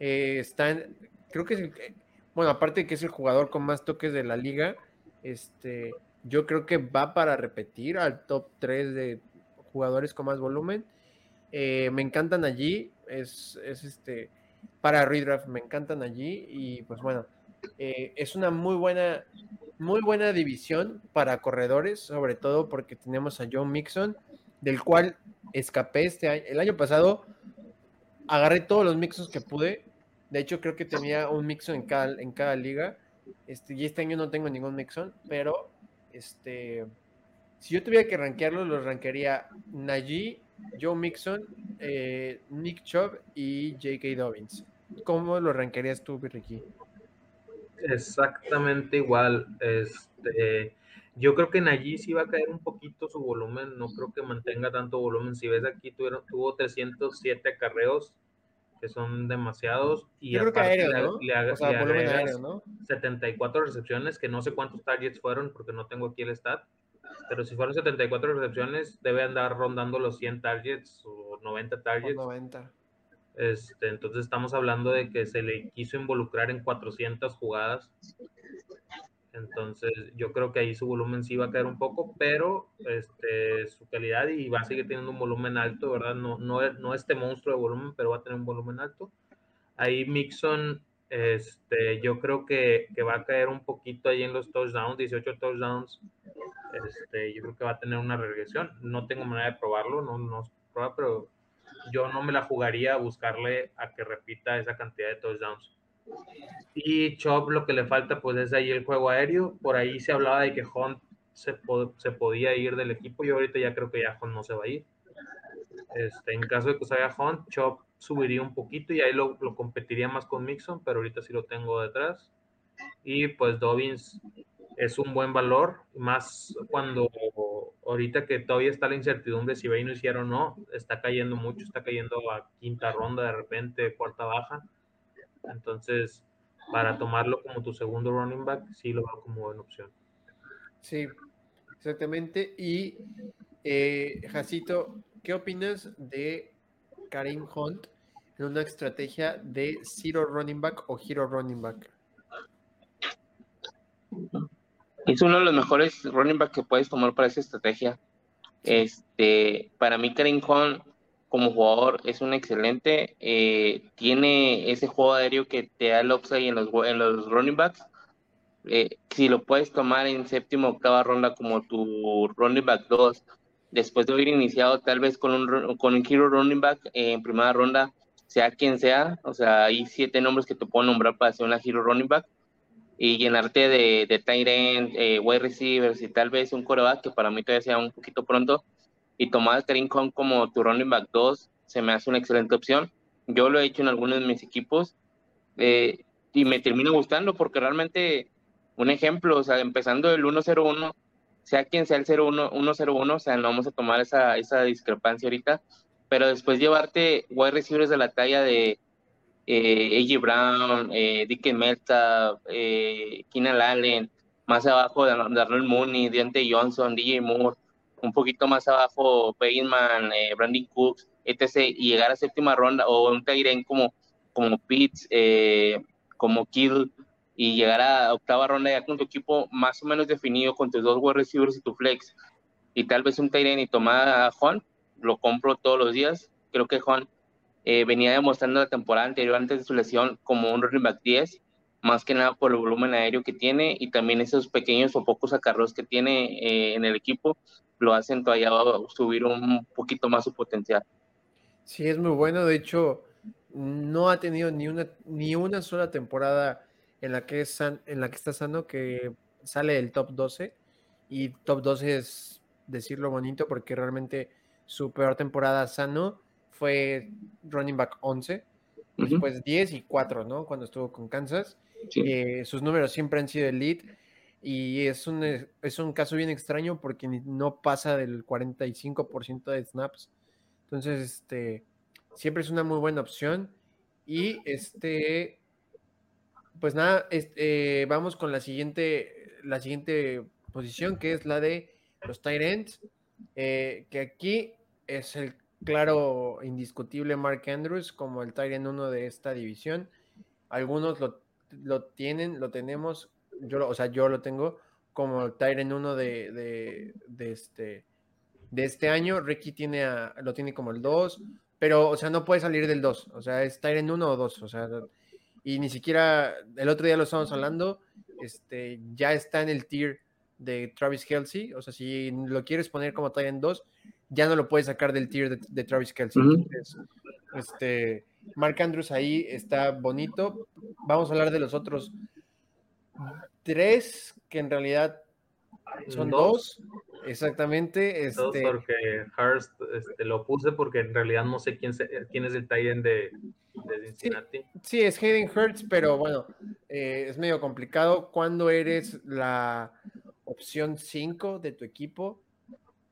Eh, 0.00 0.38
está 0.40 0.70
en- 0.70 0.96
creo 1.30 1.44
que 1.44 1.54
es 1.54 1.70
bueno, 2.34 2.50
aparte 2.50 2.82
de 2.82 2.86
que 2.86 2.94
es 2.94 3.02
el 3.02 3.08
jugador 3.10 3.50
con 3.50 3.62
más 3.62 3.84
toques 3.84 4.12
de 4.12 4.24
la 4.24 4.36
liga, 4.36 4.76
este, 5.22 5.92
yo 6.24 6.46
creo 6.46 6.64
que 6.66 6.78
va 6.78 7.12
para 7.14 7.36
repetir 7.36 7.98
al 7.98 8.24
top 8.26 8.48
3 8.58 8.94
de 8.94 9.20
jugadores 9.72 10.14
con 10.14 10.26
más 10.26 10.38
volumen. 10.38 10.84
Eh, 11.52 11.90
me 11.92 12.02
encantan 12.02 12.44
allí, 12.44 12.92
es, 13.08 13.58
es 13.64 13.84
este, 13.84 14.30
para 14.80 15.04
redraft, 15.04 15.46
me 15.48 15.60
encantan 15.60 16.02
allí 16.02 16.46
y 16.48 16.82
pues 16.82 17.00
bueno, 17.00 17.26
eh, 17.78 18.12
es 18.16 18.36
una 18.36 18.50
muy 18.50 18.76
buena, 18.76 19.24
muy 19.78 20.00
buena 20.00 20.32
división 20.32 21.02
para 21.12 21.40
corredores, 21.42 22.00
sobre 22.00 22.36
todo 22.36 22.68
porque 22.68 22.96
tenemos 22.96 23.40
a 23.40 23.48
John 23.50 23.72
Mixon, 23.72 24.16
del 24.60 24.82
cual 24.82 25.16
escapé 25.52 26.04
este 26.04 26.28
año. 26.28 26.42
El 26.46 26.60
año 26.60 26.76
pasado 26.76 27.26
agarré 28.28 28.60
todos 28.60 28.84
los 28.84 28.96
Mixons 28.96 29.28
que 29.28 29.40
pude. 29.40 29.84
De 30.30 30.38
hecho, 30.38 30.60
creo 30.60 30.76
que 30.76 30.84
tenía 30.84 31.28
un 31.28 31.46
Mixon 31.46 31.74
en 31.74 31.82
cada, 31.82 32.20
en 32.20 32.32
cada 32.32 32.56
liga. 32.56 32.98
Este, 33.46 33.74
y 33.74 33.84
este 33.84 34.02
año 34.02 34.16
no 34.16 34.30
tengo 34.30 34.48
ningún 34.48 34.74
Mixon, 34.74 35.12
pero 35.28 35.70
este, 36.12 36.86
si 37.58 37.74
yo 37.74 37.82
tuviera 37.82 38.08
que 38.08 38.16
rankearlos, 38.16 38.66
los 38.66 38.84
rankearía 38.84 39.48
Najee, 39.72 40.40
Joe 40.80 40.96
Mixon, 40.96 41.46
eh, 41.78 42.40
Nick 42.50 42.82
Chubb 42.84 43.20
y 43.34 43.72
J.K. 43.72 44.16
Dobbins. 44.16 44.64
¿Cómo 45.04 45.38
lo 45.38 45.52
rankearías 45.52 46.02
tú, 46.02 46.18
Ricky? 46.18 46.62
Exactamente 47.82 48.98
igual. 48.98 49.46
Este, 49.60 50.74
yo 51.16 51.34
creo 51.34 51.50
que 51.50 51.60
Najee 51.60 51.98
sí 51.98 52.12
va 52.12 52.22
a 52.22 52.26
caer 52.26 52.48
un 52.48 52.58
poquito 52.58 53.08
su 53.08 53.20
volumen, 53.20 53.78
no 53.78 53.88
creo 53.88 54.12
que 54.12 54.22
mantenga 54.22 54.70
tanto 54.70 54.98
volumen. 54.98 55.36
Si 55.36 55.48
ves 55.48 55.64
aquí, 55.64 55.92
tuvieron, 55.92 56.24
tuvo 56.26 56.54
307 56.54 57.48
acarreos, 57.48 58.14
que 58.80 58.88
son 58.88 59.28
demasiados. 59.28 60.06
Y 60.20 60.32
Yo 60.32 60.40
creo 60.40 60.52
que 60.52 60.60
aéreo, 60.60 60.88
le- 60.88 61.02
¿no? 61.02 61.18
le 61.20 61.50
o 61.52 61.56
sea, 61.56 61.84
le 61.84 62.08
aéreo, 62.08 62.38
¿no? 62.38 62.62
74 62.86 63.64
recepciones, 63.64 64.18
que 64.18 64.28
no 64.28 64.42
sé 64.42 64.52
cuántos 64.52 64.82
targets 64.82 65.20
fueron 65.20 65.52
porque 65.52 65.72
no 65.72 65.86
tengo 65.86 66.06
aquí 66.08 66.22
el 66.22 66.34
stat, 66.34 66.64
pero 67.28 67.44
si 67.44 67.54
fueron 67.56 67.74
74 67.74 68.34
recepciones, 68.34 69.00
debe 69.02 69.22
andar 69.22 69.56
rondando 69.56 69.98
los 69.98 70.18
100 70.18 70.40
targets 70.40 71.02
o 71.04 71.38
90 71.42 71.76
Por 71.76 71.82
targets. 71.84 72.16
90. 72.16 72.70
Este, 73.36 73.88
entonces 73.88 74.24
estamos 74.24 74.52
hablando 74.54 74.90
de 74.90 75.08
que 75.10 75.24
se 75.26 75.42
le 75.42 75.70
quiso 75.70 75.96
involucrar 75.96 76.50
en 76.50 76.62
400 76.64 77.34
jugadas. 77.34 77.90
Entonces 79.32 79.92
yo 80.16 80.32
creo 80.32 80.52
que 80.52 80.60
ahí 80.60 80.74
su 80.74 80.86
volumen 80.86 81.22
sí 81.22 81.36
va 81.36 81.46
a 81.46 81.50
caer 81.50 81.66
un 81.66 81.78
poco, 81.78 82.14
pero 82.18 82.68
este, 82.78 83.68
su 83.68 83.88
calidad 83.88 84.28
y 84.28 84.48
va 84.48 84.60
a 84.60 84.64
seguir 84.64 84.88
teniendo 84.88 85.12
un 85.12 85.18
volumen 85.18 85.56
alto, 85.56 85.92
¿verdad? 85.92 86.14
No, 86.14 86.38
no, 86.38 86.72
no 86.72 86.94
este 86.94 87.14
monstruo 87.14 87.54
de 87.54 87.60
volumen, 87.60 87.94
pero 87.96 88.10
va 88.10 88.16
a 88.16 88.22
tener 88.22 88.38
un 88.38 88.44
volumen 88.44 88.80
alto. 88.80 89.10
Ahí 89.76 90.04
Mixon, 90.04 90.82
este, 91.08 92.00
yo 92.00 92.20
creo 92.20 92.44
que, 92.44 92.88
que 92.94 93.02
va 93.02 93.14
a 93.16 93.24
caer 93.24 93.48
un 93.48 93.64
poquito 93.64 94.08
ahí 94.08 94.22
en 94.22 94.32
los 94.32 94.50
touchdowns, 94.50 94.98
18 94.98 95.38
touchdowns. 95.38 96.00
Este, 96.84 97.32
yo 97.34 97.42
creo 97.42 97.56
que 97.56 97.64
va 97.64 97.72
a 97.72 97.78
tener 97.78 97.98
una 97.98 98.16
regresión. 98.16 98.72
No 98.80 99.06
tengo 99.06 99.24
manera 99.24 99.52
de 99.52 99.58
probarlo, 99.58 100.02
no, 100.02 100.18
no 100.18 100.50
prueba, 100.72 100.94
pero 100.96 101.28
yo 101.92 102.08
no 102.08 102.22
me 102.22 102.32
la 102.32 102.42
jugaría 102.42 102.94
a 102.94 102.98
buscarle 102.98 103.70
a 103.76 103.94
que 103.94 104.04
repita 104.04 104.58
esa 104.58 104.76
cantidad 104.76 105.08
de 105.08 105.16
touchdowns. 105.16 105.76
Y 106.74 107.16
Chop 107.16 107.50
lo 107.50 107.66
que 107.66 107.72
le 107.72 107.86
falta 107.86 108.20
pues 108.20 108.36
es 108.36 108.52
ahí 108.52 108.70
el 108.70 108.84
juego 108.84 109.10
aéreo. 109.10 109.56
Por 109.60 109.76
ahí 109.76 110.00
se 110.00 110.12
hablaba 110.12 110.42
de 110.42 110.54
que 110.54 110.62
Hunt 110.62 110.98
se, 111.32 111.58
se 111.96 112.12
podía 112.12 112.56
ir 112.56 112.76
del 112.76 112.90
equipo. 112.90 113.24
Yo 113.24 113.34
ahorita 113.34 113.58
ya 113.58 113.74
creo 113.74 113.90
que 113.90 114.02
ya 114.02 114.18
Hunt 114.20 114.34
no 114.34 114.42
se 114.42 114.54
va 114.54 114.64
a 114.64 114.68
ir. 114.68 114.84
Este, 115.94 116.34
en 116.34 116.42
caso 116.42 116.68
de 116.68 116.78
que 116.78 116.84
se 116.84 116.94
Hunt, 117.18 117.48
Chop 117.50 117.80
subiría 117.98 118.40
un 118.42 118.54
poquito 118.54 118.94
y 118.94 119.00
ahí 119.00 119.12
lo, 119.12 119.36
lo 119.40 119.54
competiría 119.54 120.08
más 120.08 120.26
con 120.26 120.44
Mixon, 120.44 120.82
pero 120.84 120.98
ahorita 121.00 121.22
sí 121.22 121.32
lo 121.32 121.44
tengo 121.44 121.80
detrás. 121.80 122.30
Y 123.04 123.28
pues 123.28 123.58
Dobbins 123.58 124.20
es 124.76 124.98
un 124.98 125.12
buen 125.12 125.32
valor, 125.32 125.82
más 125.94 126.54
cuando 126.68 127.10
ahorita 127.84 128.24
que 128.24 128.38
todavía 128.38 128.70
está 128.70 128.88
la 128.88 128.94
incertidumbre 128.94 129.56
si 129.56 129.68
va 129.68 129.76
a 129.76 129.78
iniciar 129.78 130.16
o 130.16 130.24
no, 130.24 130.56
está 130.72 131.02
cayendo 131.02 131.36
mucho, 131.36 131.64
está 131.64 131.82
cayendo 131.82 132.30
a 132.30 132.48
quinta 132.60 132.90
ronda 132.92 133.24
de 133.24 133.32
repente, 133.32 133.94
cuarta 133.94 134.24
baja. 134.24 134.64
Entonces, 135.44 136.22
para 136.70 136.98
tomarlo 136.98 137.42
como 137.42 137.62
tu 137.62 137.72
segundo 137.72 138.10
running 138.10 138.44
back, 138.44 138.64
sí 138.74 138.92
lo 138.92 139.02
veo 139.02 139.20
como 139.22 139.42
buena 139.42 139.60
opción. 139.60 139.90
Sí, 140.80 141.06
exactamente. 141.76 142.54
Y, 142.58 142.98
eh, 143.64 144.20
Jacito, 144.30 145.02
¿qué 145.22 145.34
opinas 145.34 145.90
de 145.96 146.54
Karim 147.10 147.46
Hunt 147.54 147.86
en 148.38 148.46
una 148.46 148.62
estrategia 148.62 149.36
de 149.42 149.78
zero 149.82 150.24
running 150.24 150.60
back 150.60 150.88
o 150.88 150.98
hero 150.98 151.26
running 151.26 151.60
back? 151.60 151.90
Es 155.06 155.22
uno 155.22 155.38
de 155.38 155.44
los 155.44 155.54
mejores 155.54 156.04
running 156.04 156.38
back 156.38 156.52
que 156.52 156.62
puedes 156.62 156.88
tomar 156.88 157.14
para 157.14 157.28
esa 157.28 157.40
estrategia. 157.40 157.98
Este, 158.62 159.72
para 159.78 159.98
mí, 159.98 160.14
Karen 160.14 160.40
Hunt 160.46 160.82
como 161.30 161.52
jugador 161.52 162.00
es 162.04 162.20
un 162.20 162.34
excelente. 162.34 163.16
eh, 163.20 163.82
tiene 163.94 164.70
ese 164.70 164.88
juego 164.88 165.14
aéreo 165.14 165.46
que 165.46 165.70
te 165.78 165.88
da 165.88 166.00
el 166.00 166.12
upside 166.12 166.48
en 166.48 166.56
los, 166.56 166.68
en 166.86 166.98
los 166.98 167.30
running 167.30 167.56
backs. 167.56 167.82
Eh, 168.64 168.98
si 169.10 169.28
lo 169.28 169.42
puedes 169.42 169.72
tomar 169.72 170.06
en 170.06 170.26
séptima 170.26 170.68
octava 170.68 171.02
ronda 171.02 171.34
como 171.34 171.62
tu 171.62 172.28
running 172.36 172.66
back 172.66 172.88
2, 172.88 173.24
después 173.70 174.06
de 174.06 174.12
haber 174.12 174.28
iniciado 174.28 174.80
tal 174.80 175.00
vez 175.00 175.16
con 175.16 175.32
un, 175.32 175.76
con 175.78 175.94
un 175.94 176.04
hero 176.06 176.28
running 176.28 176.60
back 176.60 176.80
en 176.92 177.22
primera 177.22 177.52
ronda, 177.52 177.92
sea 178.26 178.50
quien 178.50 178.78
sea, 178.78 179.18
o 179.22 179.32
sea, 179.32 179.64
hay 179.66 179.86
siete 179.86 180.20
nombres 180.20 180.46
que 180.46 180.54
te 180.56 180.66
puedo 180.66 180.84
nombrar 180.84 181.16
para 181.16 181.30
hacer 181.30 181.46
una 181.46 181.60
hero 181.64 181.82
running 181.82 182.08
back 182.08 182.26
y 182.98 183.18
llenarte 183.18 183.68
de, 183.68 184.06
de 184.08 184.18
tight 184.18 184.48
end, 184.48 184.90
eh, 184.96 185.20
wide 185.20 185.38
receivers 185.38 186.02
y 186.02 186.08
tal 186.08 186.28
vez 186.28 186.52
un 186.52 186.64
coreback 186.64 187.02
que 187.02 187.10
para 187.12 187.30
mí 187.30 187.42
todavía 187.44 187.62
sea 187.62 187.78
un 187.78 187.92
poquito 187.92 188.24
pronto 188.24 188.64
y 189.20 189.30
tomar 189.30 189.66
Karim 189.66 189.86
Hunt 189.92 190.14
como 190.14 190.50
tu 190.50 190.62
running 190.62 190.88
back 190.88 191.10
2 191.12 191.50
se 191.66 191.82
me 191.82 191.92
hace 191.92 192.08
una 192.08 192.18
excelente 192.18 192.54
opción. 192.54 192.90
Yo 193.26 193.50
lo 193.50 193.60
he 193.60 193.66
hecho 193.66 193.82
en 193.82 193.88
algunos 193.88 194.18
de 194.18 194.26
mis 194.26 194.42
equipos 194.42 194.96
eh, 195.58 196.04
y 196.32 196.46
me 196.46 196.58
termina 196.58 196.90
gustando 196.90 197.34
porque 197.34 197.60
realmente 197.60 198.30
un 198.76 198.88
ejemplo, 198.88 199.36
o 199.36 199.44
sea, 199.44 199.60
empezando 199.60 200.10
el 200.10 200.24
1-0-1, 200.24 200.94
sea 201.42 201.66
quien 201.66 201.84
sea 201.84 201.98
el 201.98 202.06
0-1, 202.06 202.50
1-0-1, 202.50 203.14
o 203.14 203.18
sea, 203.18 203.36
no 203.36 203.42
vamos 203.42 203.66
a 203.66 203.72
tomar 203.72 204.00
esa, 204.00 204.38
esa 204.38 204.62
discrepancia 204.62 205.26
ahorita, 205.26 205.60
pero 206.08 206.26
después 206.26 206.58
llevarte 206.58 207.26
wide 207.28 207.50
receivers 207.50 207.90
de 207.90 207.98
la 207.98 208.08
talla 208.08 208.40
de 208.40 208.78
eh, 209.46 210.02
AJ 210.02 210.18
Brown, 210.18 210.90
eh, 210.94 211.26
Dick 211.28 211.52
Melta, 211.52 212.38
eh, 212.48 213.24
Keenan 213.30 213.60
Allen, 213.60 214.10
más 214.46 214.66
abajo 214.66 215.04
Darnell 215.04 215.64
Mooney, 215.64 216.08
Deontay 216.08 216.50
Johnson, 216.50 216.96
DJ 216.96 217.20
Moore, 217.20 217.59
un 218.02 218.12
poquito 218.12 218.46
más 218.46 218.66
abajo 218.68 219.36
Bateman, 219.38 220.12
eh, 220.12 220.34
Brandon 220.36 220.64
Cooks, 220.66 221.08
etc. 221.24 221.74
Y 221.76 221.90
llegar 221.90 222.10
a 222.10 222.16
séptima 222.16 222.54
ronda 222.54 222.86
o 222.86 223.10
un 223.10 223.24
Tyren 223.24 223.62
como, 223.64 223.94
como 224.32 224.58
Pitts, 224.58 225.06
eh, 225.10 225.80
como 226.16 226.46
Kill, 226.46 226.92
y 227.36 227.56
llegar 227.56 227.80
a 227.80 228.12
octava 228.12 228.46
ronda 228.46 228.70
ya 228.70 228.84
con 228.84 228.98
tu 228.98 229.04
equipo 229.04 229.48
más 229.50 229.82
o 229.82 229.86
menos 229.86 230.06
definido, 230.06 230.54
con 230.54 230.70
tus 230.70 230.82
dos 230.82 230.98
wide 231.00 231.14
receivers 231.14 231.56
y 231.56 231.60
tu 231.60 231.74
flex, 231.74 232.14
y 232.74 232.84
tal 232.84 233.02
vez 233.02 233.18
un 233.18 233.30
Tyren 233.30 233.58
y 233.58 233.66
tomar 233.66 234.08
a 234.08 234.30
Juan, 234.30 234.62
lo 235.00 235.16
compro 235.16 235.56
todos 235.56 235.78
los 235.78 235.92
días. 235.92 236.30
Creo 236.52 236.66
que 236.66 236.80
Juan 236.80 237.08
eh, 237.64 237.84
venía 237.84 238.12
demostrando 238.12 238.60
la 238.60 238.68
temporada 238.68 239.06
anterior, 239.06 239.36
antes 239.36 239.58
de 239.58 239.64
su 239.64 239.74
lesión, 239.74 240.18
como 240.22 240.52
un 240.52 240.62
running 240.62 240.82
back 240.82 241.00
10. 241.02 241.40
más 241.82 242.04
que 242.04 242.14
nada 242.14 242.34
por 242.34 242.50
el 242.52 242.58
volumen 242.58 242.92
aéreo 242.92 243.22
que 243.22 243.32
tiene 243.32 243.74
y 243.80 243.90
también 243.90 244.20
esos 244.20 244.48
pequeños 244.48 244.94
o 244.94 245.04
pocos 245.04 245.32
acarros 245.32 245.72
que 245.72 245.82
tiene 245.82 246.38
eh, 246.40 246.74
en 246.74 246.84
el 246.84 246.94
equipo 246.94 247.38
lo 247.80 247.94
hacen 247.94 248.22
todavía 248.22 248.50
subir 248.88 249.24
un 249.24 249.66
poquito 249.74 250.08
más 250.08 250.24
su 250.24 250.32
potencial. 250.32 250.84
Sí, 251.64 251.88
es 251.88 251.98
muy 251.98 252.10
bueno. 252.10 252.44
De 252.44 252.54
hecho, 252.54 253.02
no 253.52 254.10
ha 254.10 254.20
tenido 254.20 254.50
ni 254.50 254.68
una, 254.68 254.86
ni 255.06 255.34
una 255.34 255.62
sola 255.62 255.90
temporada 255.90 256.64
en 257.00 257.12
la 257.12 257.26
que, 257.26 257.40
es 257.40 257.60
en 257.60 258.00
la 258.00 258.10
que 258.10 258.16
está 258.16 258.32
sano 258.32 258.66
que 258.66 259.12
sale 259.42 259.74
del 259.74 259.90
top 259.90 260.10
12. 260.12 260.54
Y 261.08 261.30
top 261.30 261.62
12 261.62 261.96
es 261.96 262.42
decirlo 262.66 263.10
bonito 263.10 263.48
porque 263.48 263.74
realmente 263.74 264.30
su 264.66 264.92
peor 264.92 265.16
temporada 265.16 265.66
sano 265.66 266.20
fue 266.50 267.10
running 267.42 267.76
back 267.76 267.96
11, 268.00 268.44
después 268.98 269.42
10 269.42 269.72
y 269.72 269.82
4, 269.82 270.24
¿no? 270.24 270.44
Cuando 270.44 270.66
estuvo 270.66 270.92
con 270.92 271.08
Kansas. 271.08 271.56
Eh, 271.96 272.44
sus 272.44 272.60
números 272.60 272.92
siempre 272.92 273.18
han 273.18 273.26
sido 273.26 273.48
elite 273.48 273.96
y 274.42 274.86
es 274.86 275.06
un, 275.06 275.22
es 275.22 275.78
un 275.78 275.92
caso 275.92 276.16
bien 276.16 276.30
extraño 276.30 276.80
porque 276.80 277.08
no 277.08 277.60
pasa 277.60 277.96
del 277.96 278.24
45% 278.24 279.50
de 279.50 279.64
snaps. 279.64 280.10
Entonces, 280.64 281.00
este, 281.00 281.64
siempre 282.14 282.42
es 282.42 282.50
una 282.50 282.62
muy 282.62 282.78
buena 282.78 283.00
opción. 283.00 283.50
Y 284.06 284.40
este, 284.44 285.40
pues 286.58 286.74
nada, 286.74 287.06
este, 287.10 287.86
vamos 287.86 288.16
con 288.16 288.32
la 288.32 288.40
siguiente, 288.40 289.36
la 289.44 289.60
siguiente 289.60 290.24
posición, 290.52 290.98
que 290.98 291.12
es 291.12 291.26
la 291.26 291.40
de 291.40 291.76
los 292.02 292.22
tight 292.22 292.42
ends, 292.42 292.80
eh, 293.36 293.86
que 293.90 294.00
aquí 294.00 294.54
es 294.86 295.16
el 295.16 295.34
claro, 295.64 296.38
indiscutible 296.42 297.16
Mark 297.16 297.42
Andrews 297.46 297.92
como 297.92 298.22
el 298.22 298.32
tight 298.32 298.52
end 298.52 298.66
uno 298.66 298.90
de 298.90 299.06
esta 299.06 299.32
división. 299.32 299.90
Algunos 300.48 300.98
lo, 300.98 301.22
lo 301.50 301.84
tienen, 301.84 302.40
lo 302.40 302.50
tenemos, 302.50 303.10
yo, 303.40 303.68
o 303.68 303.74
sea, 303.74 303.86
yo 303.86 304.08
lo 304.08 304.20
tengo 304.20 304.58
como 304.92 305.32
tight 305.32 305.58
end 305.58 305.72
uno 305.72 305.94
de, 305.94 306.92
de, 307.08 307.32
este, 307.32 307.84
de 308.50 308.64
este 308.64 308.88
año. 308.88 309.20
Ricky 309.20 309.52
tiene 309.52 309.86
lo 310.22 310.34
tiene 310.34 310.52
como 310.54 310.70
el 310.70 310.82
2, 310.82 311.22
pero, 311.58 311.88
o 311.88 311.96
sea, 311.96 312.10
no 312.10 312.24
puede 312.24 312.40
salir 312.40 312.66
del 312.66 312.80
2. 312.80 313.08
O 313.14 313.22
sea, 313.22 313.44
es 313.44 313.60
Tyren 313.60 313.90
1 313.90 314.10
o 314.10 314.16
2. 314.16 314.42
O 314.42 314.48
sea, 314.48 314.68
y 315.44 315.58
ni 315.58 315.68
siquiera 315.68 316.34
el 316.56 316.68
otro 316.68 316.86
día 316.86 316.96
lo 316.96 317.04
estábamos 317.04 317.32
hablando, 317.32 317.80
este, 318.22 318.80
ya 318.94 319.12
está 319.12 319.42
en 319.42 319.48
el 319.48 319.66
tier 319.66 320.00
de 320.38 320.72
Travis 320.76 321.04
Kelsey. 321.04 321.52
O 321.54 321.62
sea, 321.62 321.72
si 321.72 322.10
lo 322.10 322.44
quieres 322.44 322.68
poner 322.68 322.92
como 322.92 323.12
Tyren 323.12 323.40
2, 323.40 323.62
ya 324.08 324.26
no 324.26 324.36
lo 324.36 324.48
puedes 324.48 324.66
sacar 324.66 324.92
del 324.92 325.08
tier 325.08 325.38
de, 325.38 325.64
Travis 325.64 325.92
Kelsey. 325.92 326.22
este, 327.34 328.04
Mark 328.34 328.60
Andrews 328.60 328.90
ahí 328.90 329.26
está 329.28 329.70
bonito. 329.70 330.48
Vamos 330.86 331.10
a 331.10 331.12
hablar 331.12 331.30
de 331.30 331.40
los 331.40 331.54
otros 331.54 331.92
tres 333.42 334.14
que 334.28 334.38
en 334.38 334.50
realidad 334.50 335.02
son 335.88 336.10
dos. 336.10 336.60
Exactamente. 337.06 338.06
Este... 338.06 338.42
porque 338.42 339.04
Hurst 339.16 339.52
este, 339.74 340.04
lo 340.04 340.24
puse 340.24 340.52
porque 340.52 340.80
en 340.80 340.94
realidad 340.94 341.24
no 341.24 341.38
sé 341.38 341.56
quién, 341.56 341.72
quién 342.10 342.24
es 342.24 342.34
el 342.34 342.48
Titan 342.48 342.82
de, 342.82 343.10
de 343.54 343.86
Cincinnati. 343.86 344.44
Sí, 344.62 344.80
es 344.82 345.02
Hayden 345.02 345.30
Hurts, 345.34 345.64
pero 345.68 345.96
bueno, 345.96 346.26
eh, 346.68 347.06
es 347.08 347.18
medio 347.18 347.40
complicado. 347.40 348.10
Cuando 348.10 348.50
eres 348.50 349.00
la 349.04 349.72
opción 350.24 350.76
5 350.78 351.38
de 351.38 351.52
tu 351.52 351.64
equipo, 351.64 352.22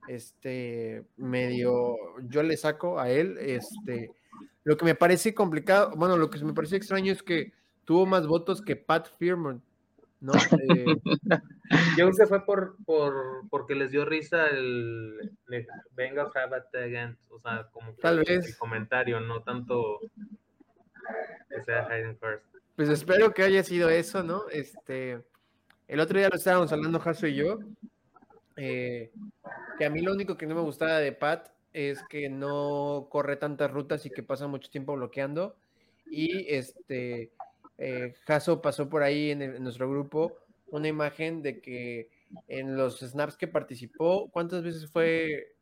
este, 0.09 1.05
medio, 1.17 1.97
yo 2.23 2.43
le 2.43 2.57
saco 2.57 2.99
a 2.99 3.11
él, 3.11 3.37
este, 3.39 4.11
lo 4.65 4.77
que 4.77 4.85
me 4.85 4.95
parece 4.95 5.35
complicado, 5.35 5.93
bueno, 5.97 6.17
lo 6.17 6.31
que 6.31 6.43
me 6.45 6.55
parece 6.55 6.77
extraño 6.77 7.13
es 7.13 7.23
que 7.23 7.53
tuvo 7.85 8.07
más 8.07 8.27
votos 8.27 8.63
que 8.63 8.77
Pat 8.77 9.09
Firman. 9.19 9.63
¿No? 10.21 10.33
Eh, 10.35 10.97
yo 11.99 12.13
se 12.13 12.27
fue 12.27 12.45
por, 12.45 12.77
por, 12.85 13.49
porque 13.51 13.75
les 13.75 13.91
dio 13.91 14.05
risa 14.05 14.47
el, 14.47 15.33
venga 15.93 16.31
again, 16.75 17.17
o 17.31 17.39
sea, 17.39 17.69
como 17.73 17.93
Tal 17.95 18.19
vez. 18.19 18.47
el 18.47 18.57
comentario, 18.57 19.21
no 19.21 19.43
tanto 19.43 20.01
que 21.49 21.63
sea 21.65 21.87
Hayden 21.89 22.19
First. 22.19 22.45
Pues 22.77 22.89
espero 22.89 23.33
que 23.33 23.43
haya 23.43 23.63
sido 23.65 23.89
eso, 23.89 24.23
¿no? 24.23 24.49
Este, 24.51 25.21
el 25.89 26.01
otro 26.01 26.19
día 26.19 26.29
lo 26.29 26.37
estábamos 26.37 26.73
hablando 26.73 27.01
Jaso 27.01 27.27
y 27.27 27.35
yo, 27.35 27.59
eh, 28.57 29.11
que 29.79 29.85
a 29.85 29.91
mí 29.91 30.01
lo 30.01 30.13
único 30.13 30.37
que 30.37 30.47
no 30.47 30.55
me 30.55 30.61
gustaba 30.61 30.99
de 30.99 31.13
Pat 31.13 31.49
es 31.73 32.03
que 32.09 32.29
no 32.29 33.09
corre 33.11 33.37
tantas 33.37 33.71
rutas 33.71 34.05
y 34.07 34.11
que 34.11 34.23
pasa 34.23 34.47
mucho 34.47 34.71
tiempo 34.71 34.95
bloqueando 34.95 35.57
y 36.11 36.47
este 36.53 37.31
eh, 37.79 38.15
Jaso 38.27 38.61
pasó 38.61 38.89
por 38.89 39.03
ahí 39.03 39.31
en, 39.31 39.63
nuestro 39.63 39.89
grupo 39.89 40.37
una 40.71 40.89
imagen 40.89 41.43
de 41.43 41.61
que 41.61 42.11
en 42.49 42.77
los 42.77 42.99
snaps 43.01 43.37
que 43.37 43.49
participó, 43.49 44.29
¿cuántas 44.31 44.63
veces 44.63 44.91
fue? 44.91 45.55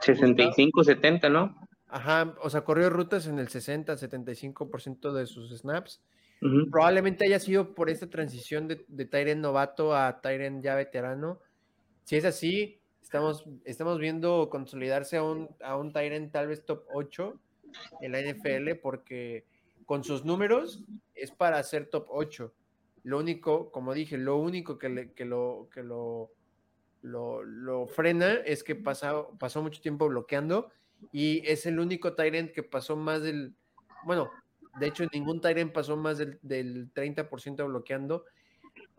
65, 0.00 0.84
70, 0.84 1.28
¿no? 1.30 1.56
Ajá, 1.88 2.34
o 2.42 2.50
sea, 2.50 2.62
corrió 2.62 2.90
rutas 2.90 3.26
en 3.26 3.38
el 3.38 3.48
60, 3.48 3.94
75% 3.94 5.12
de 5.12 5.26
sus 5.26 5.56
snaps. 5.58 6.02
Probablemente 6.72 7.24
haya 7.24 7.38
sido 7.38 7.72
por 7.72 7.88
esta 7.88 8.10
transición 8.10 8.66
de, 8.66 8.84
de 8.88 9.04
Tyren 9.04 9.40
novato 9.40 9.94
a 9.94 10.20
Tyren 10.20 10.60
ya 10.60 10.74
veterano. 10.74 11.38
Si 12.02 12.16
es 12.16 12.24
así, 12.24 12.80
estamos, 13.00 13.44
estamos 13.64 14.00
viendo 14.00 14.48
consolidarse 14.50 15.18
a 15.18 15.22
un, 15.22 15.48
a 15.62 15.76
un 15.76 15.92
Tyren 15.92 16.32
tal 16.32 16.48
vez 16.48 16.64
top 16.64 16.84
8 16.92 17.38
en 18.00 18.12
la 18.12 18.20
NFL 18.20 18.80
porque 18.82 19.44
con 19.92 20.04
sus 20.04 20.24
números 20.24 20.82
es 21.14 21.30
para 21.30 21.62
ser 21.62 21.90
top 21.90 22.06
8. 22.08 22.54
Lo 23.02 23.18
único, 23.18 23.70
como 23.70 23.92
dije, 23.92 24.16
lo 24.16 24.38
único 24.38 24.78
que, 24.78 25.12
que, 25.14 25.26
lo, 25.26 25.68
que 25.70 25.82
lo, 25.82 26.30
lo, 27.02 27.86
frena 27.88 28.36
es 28.36 28.64
que 28.64 28.74
pasó, 28.74 29.36
pasó 29.38 29.60
mucho 29.60 29.82
tiempo 29.82 30.08
bloqueando 30.08 30.70
y 31.12 31.46
es 31.46 31.66
el 31.66 31.78
único 31.78 32.14
Tyrant 32.14 32.52
que 32.52 32.62
pasó 32.62 32.96
más 32.96 33.22
del, 33.22 33.54
bueno, 34.06 34.30
de 34.80 34.86
hecho 34.86 35.04
ningún 35.12 35.42
Tyrant 35.42 35.74
pasó 35.74 35.94
más 35.94 36.16
del, 36.16 36.38
del 36.40 36.90
30% 36.94 37.66
bloqueando 37.66 38.24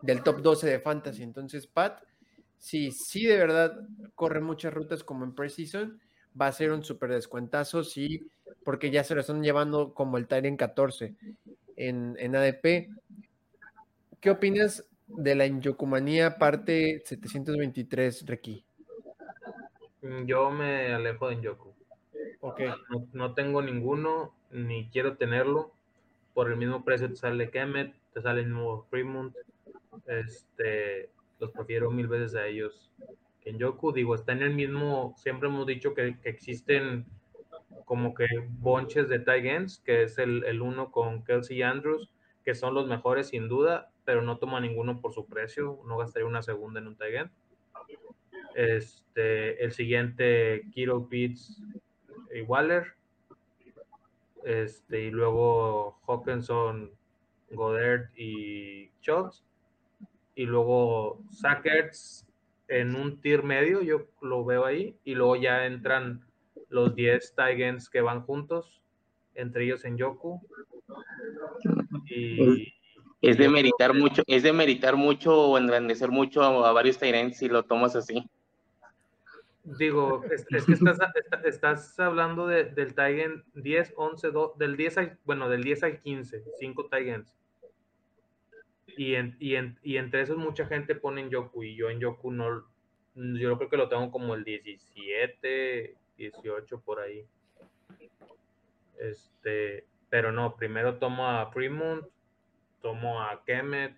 del 0.00 0.22
top 0.22 0.42
12 0.42 0.68
de 0.68 0.78
Fantasy. 0.78 1.24
Entonces, 1.24 1.66
Pat, 1.66 2.04
si 2.56 2.92
sí 2.92 3.26
de 3.26 3.36
verdad 3.36 3.80
corre 4.14 4.40
muchas 4.40 4.72
rutas 4.72 5.02
como 5.02 5.24
en 5.24 5.34
Precision, 5.34 6.00
va 6.40 6.48
a 6.48 6.52
ser 6.52 6.72
un 6.72 6.82
súper 6.82 7.10
descuentazo, 7.10 7.84
sí, 7.84 8.28
porque 8.64 8.90
ya 8.90 9.04
se 9.04 9.14
lo 9.14 9.20
están 9.20 9.42
llevando 9.42 9.94
como 9.94 10.18
el 10.18 10.26
Tyrant 10.26 10.58
14 10.58 11.14
en, 11.76 12.16
en 12.18 12.36
ADP. 12.36 12.88
¿Qué 14.20 14.30
opinas 14.30 14.86
de 15.06 15.34
la 15.34 15.46
Inyokumanía 15.46 16.38
parte 16.38 17.02
723, 17.04 18.26
Requi? 18.26 18.64
Mm, 20.02 20.24
yo 20.24 20.50
me 20.50 20.92
alejo 20.92 21.28
de 21.28 21.34
Inyoku. 21.34 21.74
Okay. 22.40 22.70
No, 23.12 23.32
tengo 23.34 23.62
ninguno, 23.62 24.34
ni 24.50 24.88
quiero 24.90 25.16
tenerlo. 25.16 25.72
Por 26.34 26.50
el 26.50 26.56
mismo 26.56 26.84
precio 26.84 27.08
te 27.08 27.16
sale 27.16 27.50
Kemet, 27.50 27.94
te 28.12 28.20
sale 28.20 28.42
el 28.42 28.50
nuevo 28.50 28.86
Fremont. 28.90 29.34
Este, 30.06 31.10
los 31.38 31.50
prefiero 31.52 31.90
mil 31.90 32.08
veces 32.08 32.34
a 32.34 32.46
ellos 32.46 32.90
en 33.44 33.58
Yoku, 33.58 33.92
digo, 33.92 34.14
está 34.14 34.32
en 34.32 34.42
el 34.42 34.54
mismo, 34.54 35.14
siempre 35.16 35.48
hemos 35.48 35.66
dicho 35.66 35.94
que, 35.94 36.16
existen 36.24 37.06
como 37.84 38.14
que 38.14 38.26
bonches 38.48 39.08
de 39.08 39.18
tight 39.18 39.44
ends, 39.44 39.78
que 39.84 40.04
es 40.04 40.18
el, 40.18 40.60
uno 40.62 40.90
con 40.90 41.24
Kelsey 41.24 41.62
Andrews, 41.62 42.10
que 42.44 42.54
son 42.54 42.74
los 42.74 42.86
mejores 42.86 43.28
sin 43.28 43.48
duda, 43.48 43.90
pero 44.04 44.22
no 44.22 44.38
toma 44.38 44.60
ninguno 44.60 45.00
por 45.00 45.12
su 45.12 45.26
precio, 45.26 45.80
no 45.86 45.98
gastaría 45.98 46.26
una 46.26 46.42
segunda 46.42 46.80
en 46.80 46.88
un 46.88 46.96
tight 46.96 47.14
end. 47.14 47.30
Este, 48.54 49.62
el 49.62 49.72
siguiente, 49.72 50.62
Kiro 50.72 51.08
Pitts 51.08 51.60
y 52.34 52.42
Waller. 52.42 52.94
Este, 54.44 55.04
y 55.04 55.10
luego 55.10 55.98
Hawkinson, 56.06 56.92
Goddard 57.50 58.10
y 58.16 58.90
Schultz. 59.00 59.44
Y 60.34 60.46
luego 60.46 61.20
Sackerts 61.30 62.26
en 62.74 62.96
un 62.96 63.20
tier 63.20 63.44
medio, 63.44 63.82
yo 63.82 64.08
lo 64.20 64.44
veo 64.44 64.64
ahí, 64.64 64.98
y 65.04 65.14
luego 65.14 65.36
ya 65.36 65.64
entran 65.66 66.24
los 66.68 66.94
10 66.96 67.34
Taigens 67.36 67.88
que 67.88 68.00
van 68.00 68.22
juntos, 68.22 68.82
entre 69.36 69.64
ellos 69.64 69.84
en 69.84 69.96
Yoku. 69.96 70.40
Y, 72.06 72.74
es 73.20 73.38
de 73.38 73.48
meritar 73.48 73.94
mucho, 73.94 74.22
es 74.26 74.42
de 74.42 74.52
meritar 74.52 74.96
mucho 74.96 75.50
o 75.50 75.56
engrandecer 75.56 76.10
mucho 76.10 76.42
a, 76.42 76.72
varios 76.72 76.98
Tyrants 76.98 77.38
si 77.38 77.48
lo 77.48 77.62
tomas 77.62 77.94
así. 77.94 78.28
Digo, 79.62 80.22
es, 80.30 80.44
que 80.44 80.72
estás, 80.72 80.98
estás, 81.44 81.98
hablando 82.00 82.48
de, 82.48 82.64
del 82.64 82.94
Taigen 82.94 83.44
10, 83.54 83.94
11, 83.96 84.30
2, 84.30 84.58
del 84.58 84.76
10 84.76 84.98
al, 84.98 85.18
bueno, 85.24 85.48
del 85.48 85.62
10 85.62 85.82
al 85.84 86.00
15, 86.00 86.42
5 86.58 86.86
Taigens. 86.86 87.32
Y, 88.96 89.14
en, 89.14 89.36
y, 89.40 89.56
en, 89.56 89.78
y 89.82 89.96
entre 89.96 90.22
esos 90.22 90.36
mucha 90.36 90.66
gente 90.66 90.94
pone 90.94 91.22
en 91.22 91.30
Yoku 91.30 91.64
y 91.64 91.74
yo 91.74 91.90
en 91.90 92.00
Yoku 92.00 92.30
no, 92.30 92.64
yo 93.14 93.56
creo 93.56 93.70
que 93.70 93.76
lo 93.76 93.88
tengo 93.88 94.10
como 94.10 94.34
el 94.34 94.44
17, 94.44 95.94
18 96.16 96.80
por 96.80 97.00
ahí. 97.00 97.24
Este, 98.98 99.84
pero 100.08 100.32
no, 100.32 100.56
primero 100.56 100.98
tomo 100.98 101.28
a 101.28 101.50
Fremont, 101.50 102.04
tomo 102.80 103.20
a 103.20 103.42
Kemet, 103.44 103.96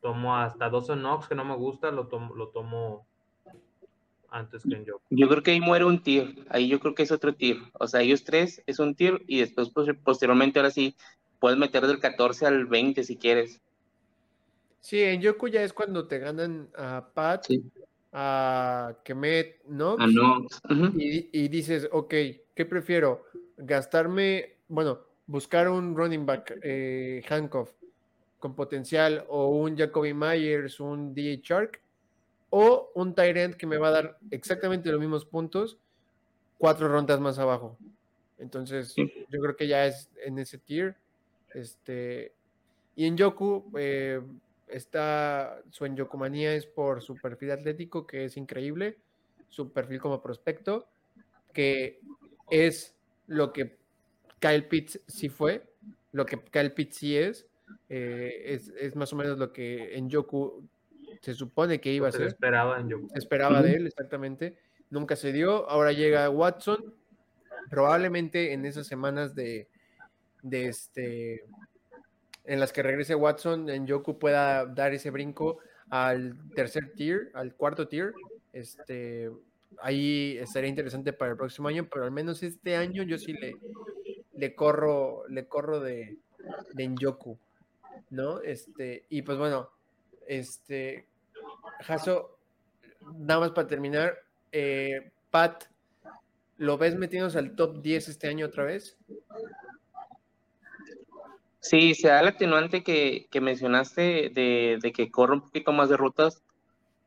tomo 0.00 0.36
hasta 0.36 0.68
Dawson 0.68 1.00
Knox, 1.00 1.28
que 1.28 1.34
no 1.34 1.44
me 1.44 1.56
gusta, 1.56 1.90
lo 1.90 2.06
tomo, 2.08 2.34
lo 2.34 2.48
tomo 2.48 3.06
antes 4.30 4.62
que 4.62 4.74
en 4.74 4.86
Joku. 4.86 5.02
Yo 5.10 5.28
creo 5.28 5.42
que 5.42 5.52
ahí 5.52 5.60
muere 5.60 5.84
un 5.84 6.02
tier, 6.02 6.34
ahí 6.50 6.68
yo 6.68 6.80
creo 6.80 6.94
que 6.94 7.02
es 7.02 7.12
otro 7.12 7.34
tier. 7.34 7.58
O 7.74 7.86
sea, 7.86 8.02
ellos 8.02 8.24
tres 8.24 8.62
es 8.66 8.78
un 8.78 8.94
tier 8.94 9.22
y 9.26 9.40
después 9.40 9.70
pues, 9.70 9.88
posteriormente 10.04 10.58
ahora 10.58 10.70
sí 10.70 10.94
puedes 11.40 11.58
meter 11.58 11.86
del 11.86 12.00
14 12.00 12.46
al 12.46 12.66
20 12.66 13.04
si 13.04 13.16
quieres. 13.16 13.60
Sí, 14.80 15.02
en 15.02 15.20
Yoku 15.20 15.48
ya 15.48 15.62
es 15.62 15.72
cuando 15.72 16.06
te 16.06 16.18
ganan 16.18 16.68
a 16.76 17.10
Pat, 17.12 17.46
a 18.12 18.96
Kemet, 19.04 19.64
¿no? 19.66 19.96
Y, 20.96 21.48
dices, 21.48 21.88
ok, 21.92 22.14
¿qué 22.54 22.64
prefiero? 22.64 23.24
Gastarme, 23.56 24.56
bueno, 24.68 25.00
buscar 25.26 25.68
un 25.68 25.96
running 25.96 26.24
back, 26.24 26.58
eh, 26.62 27.22
Hankoff, 27.28 27.70
con 28.38 28.54
potencial, 28.54 29.24
o 29.28 29.48
un 29.48 29.76
Jacoby 29.76 30.14
Myers, 30.14 30.80
un 30.80 31.12
DJ 31.12 31.40
Shark, 31.42 31.80
o 32.50 32.90
un 32.94 33.14
Tyrant 33.14 33.54
que 33.54 33.66
me 33.66 33.76
va 33.76 33.88
a 33.88 33.92
dar 33.92 34.18
exactamente 34.30 34.90
los 34.90 35.00
mismos 35.00 35.24
puntos, 35.26 35.78
cuatro 36.56 36.88
rondas 36.88 37.20
más 37.20 37.38
abajo. 37.38 37.76
Entonces, 38.38 38.94
yo 38.96 39.40
creo 39.40 39.56
que 39.56 39.66
ya 39.66 39.86
es 39.86 40.08
en 40.24 40.38
ese 40.38 40.58
tier. 40.58 40.96
Este, 41.52 42.32
y 42.94 43.06
en 43.06 43.16
Yoku, 43.16 43.70
eh, 43.76 44.20
está 44.70 45.62
su 45.70 45.84
enyokumanía 45.84 46.54
es 46.54 46.66
por 46.66 47.02
su 47.02 47.14
perfil 47.16 47.52
atlético, 47.52 48.06
que 48.06 48.24
es 48.24 48.36
increíble, 48.36 48.98
su 49.48 49.72
perfil 49.72 50.00
como 50.00 50.22
prospecto, 50.22 50.88
que 51.52 52.00
es 52.50 52.96
lo 53.26 53.52
que 53.52 53.76
Kyle 54.40 54.66
Pitts 54.66 55.00
sí 55.06 55.28
fue, 55.28 55.64
lo 56.12 56.26
que 56.26 56.38
Kyle 56.38 56.72
Pitts 56.72 56.96
sí 56.96 57.16
es, 57.16 57.46
eh, 57.88 58.60
es, 58.78 58.96
más 58.96 59.12
o 59.12 59.16
menos 59.16 59.38
lo 59.38 59.52
que 59.52 59.96
en 59.96 60.08
Yoku 60.08 60.66
se 61.20 61.34
supone 61.34 61.80
que 61.80 61.92
iba 61.92 62.08
a 62.08 62.12
ser. 62.12 62.22
Se 62.22 62.26
esperaba 62.28 62.80
en 62.80 63.08
Se 63.08 63.18
esperaba 63.18 63.62
de 63.62 63.74
él, 63.74 63.86
exactamente. 63.86 64.56
Nunca 64.90 65.16
se 65.16 65.32
dio. 65.32 65.68
Ahora 65.68 65.92
llega 65.92 66.30
Watson. 66.30 66.94
Probablemente 67.68 68.52
en 68.52 68.64
esas 68.64 68.86
semanas 68.86 69.34
de, 69.34 69.68
de 70.42 70.68
este 70.68 71.44
en 72.48 72.60
las 72.60 72.72
que 72.72 72.82
regrese 72.82 73.14
Watson, 73.14 73.68
en 73.68 73.86
Yoku 73.86 74.18
pueda 74.18 74.64
dar 74.64 74.94
ese 74.94 75.10
brinco 75.10 75.58
al 75.90 76.34
tercer 76.54 76.92
tier, 76.96 77.30
al 77.34 77.54
cuarto 77.54 77.88
tier. 77.88 78.14
Este, 78.54 79.30
ahí 79.82 80.38
estaría 80.40 80.70
interesante 80.70 81.12
para 81.12 81.32
el 81.32 81.36
próximo 81.36 81.68
año, 81.68 81.86
pero 81.92 82.06
al 82.06 82.10
menos 82.10 82.42
este 82.42 82.74
año 82.74 83.02
yo 83.02 83.18
sí 83.18 83.34
le, 83.34 83.54
le 84.34 84.54
corro, 84.54 85.28
le 85.28 85.46
corro 85.46 85.78
de, 85.80 86.16
de 86.72 86.88
Njoku, 86.88 87.38
¿no? 88.08 88.40
Este, 88.40 89.04
y 89.10 89.20
pues 89.20 89.36
bueno, 89.36 89.68
este, 90.26 91.06
Jaso, 91.80 92.38
nada 93.14 93.40
más 93.40 93.50
para 93.50 93.68
terminar, 93.68 94.16
eh, 94.52 95.12
Pat, 95.30 95.64
¿lo 96.56 96.78
ves 96.78 96.96
metiéndose 96.96 97.38
al 97.38 97.54
top 97.54 97.82
10 97.82 98.08
este 98.08 98.26
año 98.26 98.46
otra 98.46 98.64
vez? 98.64 98.96
Sí, 101.68 101.94
se 101.94 102.08
da 102.08 102.20
el 102.20 102.28
atenuante 102.28 102.82
que, 102.82 103.26
que 103.30 103.42
mencionaste 103.42 104.30
de, 104.30 104.78
de, 104.80 104.92
que 104.92 105.10
corre 105.10 105.34
un 105.34 105.42
poquito 105.42 105.70
más 105.70 105.90
de 105.90 105.98
rutas. 105.98 106.42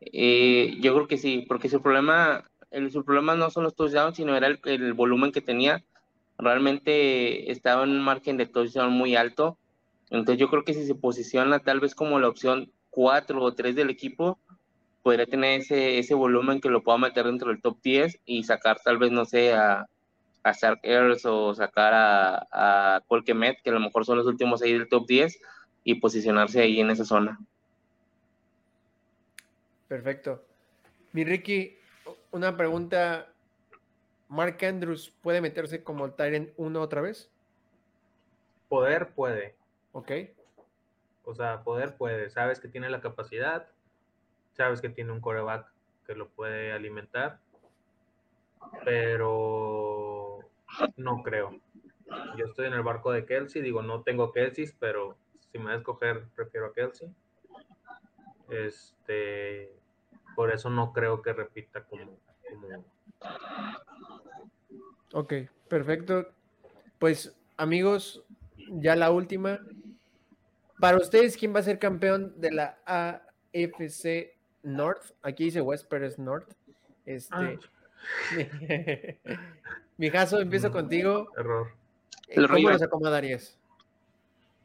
Eh, 0.02 0.78
yo 0.82 0.94
creo 0.94 1.08
que 1.08 1.18
sí, 1.18 1.46
porque 1.48 1.68
su 1.68 1.82
problema, 1.82 2.48
el, 2.70 2.92
su 2.92 3.04
problema 3.04 3.36
no 3.36 3.50
son 3.50 3.64
los 3.64 3.76
touchdowns, 3.76 4.18
sino 4.18 4.36
era 4.38 4.50
el, 4.66 4.94
volumen 4.94 5.32
que 5.32 5.42
tenía. 5.42 5.84
Realmente 6.38 7.52
estaba 7.52 7.86
en 7.86 7.90
un 7.90 8.04
margen 8.04 8.38
de 8.38 8.46
touchdown 8.46 8.94
muy 8.94 9.16
alto. 9.16 9.58
Entonces 10.12 10.40
yo 10.40 10.48
creo 10.48 10.64
que 10.64 10.76
si 10.76 10.86
se 10.86 10.94
posiciona 10.94 11.58
tal 11.58 11.80
vez 11.80 11.96
como 11.96 12.20
la 12.20 12.28
opción 12.28 12.72
4 12.92 13.42
o 13.42 13.54
3 13.56 13.76
del 13.76 13.90
equipo, 13.90 14.38
podría 15.02 15.26
tener 15.26 15.62
ese, 15.62 15.98
ese 15.98 16.14
volumen 16.14 16.62
que 16.62 16.70
lo 16.70 16.84
pueda 16.84 17.00
meter 17.00 17.26
dentro 17.26 17.50
del 17.50 17.64
top 17.64 17.80
10 17.82 18.20
y 18.26 18.44
sacar 18.44 18.80
tal 18.84 19.00
vez, 19.00 19.12
no 19.12 19.26
sé, 19.26 19.54
a, 19.56 19.88
a 20.44 20.52
Stark 20.52 20.80
Airs 20.84 21.26
o 21.26 21.54
sacar 21.54 21.94
a, 21.94 22.48
a 22.52 23.02
Colquemet, 23.08 23.62
que 23.62 23.70
a 23.70 23.74
lo 23.74 23.80
mejor 23.80 24.06
son 24.06 24.18
los 24.18 24.28
últimos 24.28 24.62
ahí 24.62 24.74
del 24.74 24.90
top 24.90 25.06
10, 25.08 25.40
y 25.84 25.96
posicionarse 25.96 26.62
ahí 26.62 26.80
en 26.80 26.92
esa 26.92 27.06
zona. 27.06 27.40
Perfecto. 29.88 30.44
Mi 31.12 31.24
Ricky, 31.24 31.78
una 32.32 32.56
pregunta. 32.56 33.28
¿Mark 34.30 34.58
Andrews 34.64 35.14
puede 35.22 35.42
meterse 35.42 35.84
como 35.84 36.12
Tyrant 36.12 36.52
1 36.56 36.82
otra 36.82 37.02
vez? 37.02 37.30
Poder 38.70 39.10
puede. 39.10 39.56
Ok. 39.92 40.12
O 41.26 41.36
sea, 41.36 41.64
poder 41.64 41.98
puede. 41.98 42.30
Sabes 42.30 42.62
que 42.62 42.70
tiene 42.70 42.90
la 42.90 43.02
capacidad, 43.02 43.68
sabes 44.54 44.80
que 44.80 44.90
tiene 44.90 45.12
un 45.12 45.20
coreback 45.20 45.68
que 46.08 46.16
lo 46.16 46.30
puede 46.30 46.72
alimentar, 46.72 47.40
pero 48.86 49.91
no 50.98 51.22
creo. 51.24 51.60
Yo 52.38 52.46
estoy 52.46 52.68
en 52.68 52.74
el 52.74 52.84
barco 52.84 53.12
de 53.12 53.26
Kelsey, 53.26 53.62
digo, 53.62 53.82
no 53.82 54.04
tengo 54.04 54.32
Kelsey, 54.32 54.70
pero 54.80 55.18
si 55.52 55.58
me 55.58 55.66
voy 55.66 55.74
a 55.74 55.78
escoger, 55.78 56.26
prefiero 56.36 56.68
a 56.68 56.74
Kelsey. 56.74 57.10
Este, 58.50 59.74
por 60.36 60.52
eso 60.52 60.70
no 60.70 60.92
creo 60.92 61.22
que 61.22 61.34
repita 61.34 61.84
como, 61.84 62.18
Ok, 65.14 65.34
perfecto. 65.68 66.32
Pues 67.00 67.36
amigos, 67.58 68.24
ya 68.70 68.96
la 68.96 69.12
última. 69.12 69.60
Para 70.80 70.98
ustedes, 70.98 71.38
¿quién 71.38 71.54
va 71.54 71.60
a 71.60 71.64
ser 71.64 71.80
campeón 71.80 72.34
de 72.40 72.52
la 72.52 72.80
AFC 72.86 74.36
North? 74.64 75.12
Aquí 75.22 75.46
dice 75.46 75.62
West, 75.62 75.92
North. 76.18 76.54
Este, 77.06 77.36
ah. 77.36 77.58
Mi 80.02 80.10
caso, 80.10 80.40
empiezo 80.40 80.70
mm, 80.70 80.72
contigo. 80.72 81.28
Error. 81.38 81.72
Eh, 82.28 82.48
¿Cómo 82.48 82.72
los 82.72 82.82
acomodarías? 82.82 83.56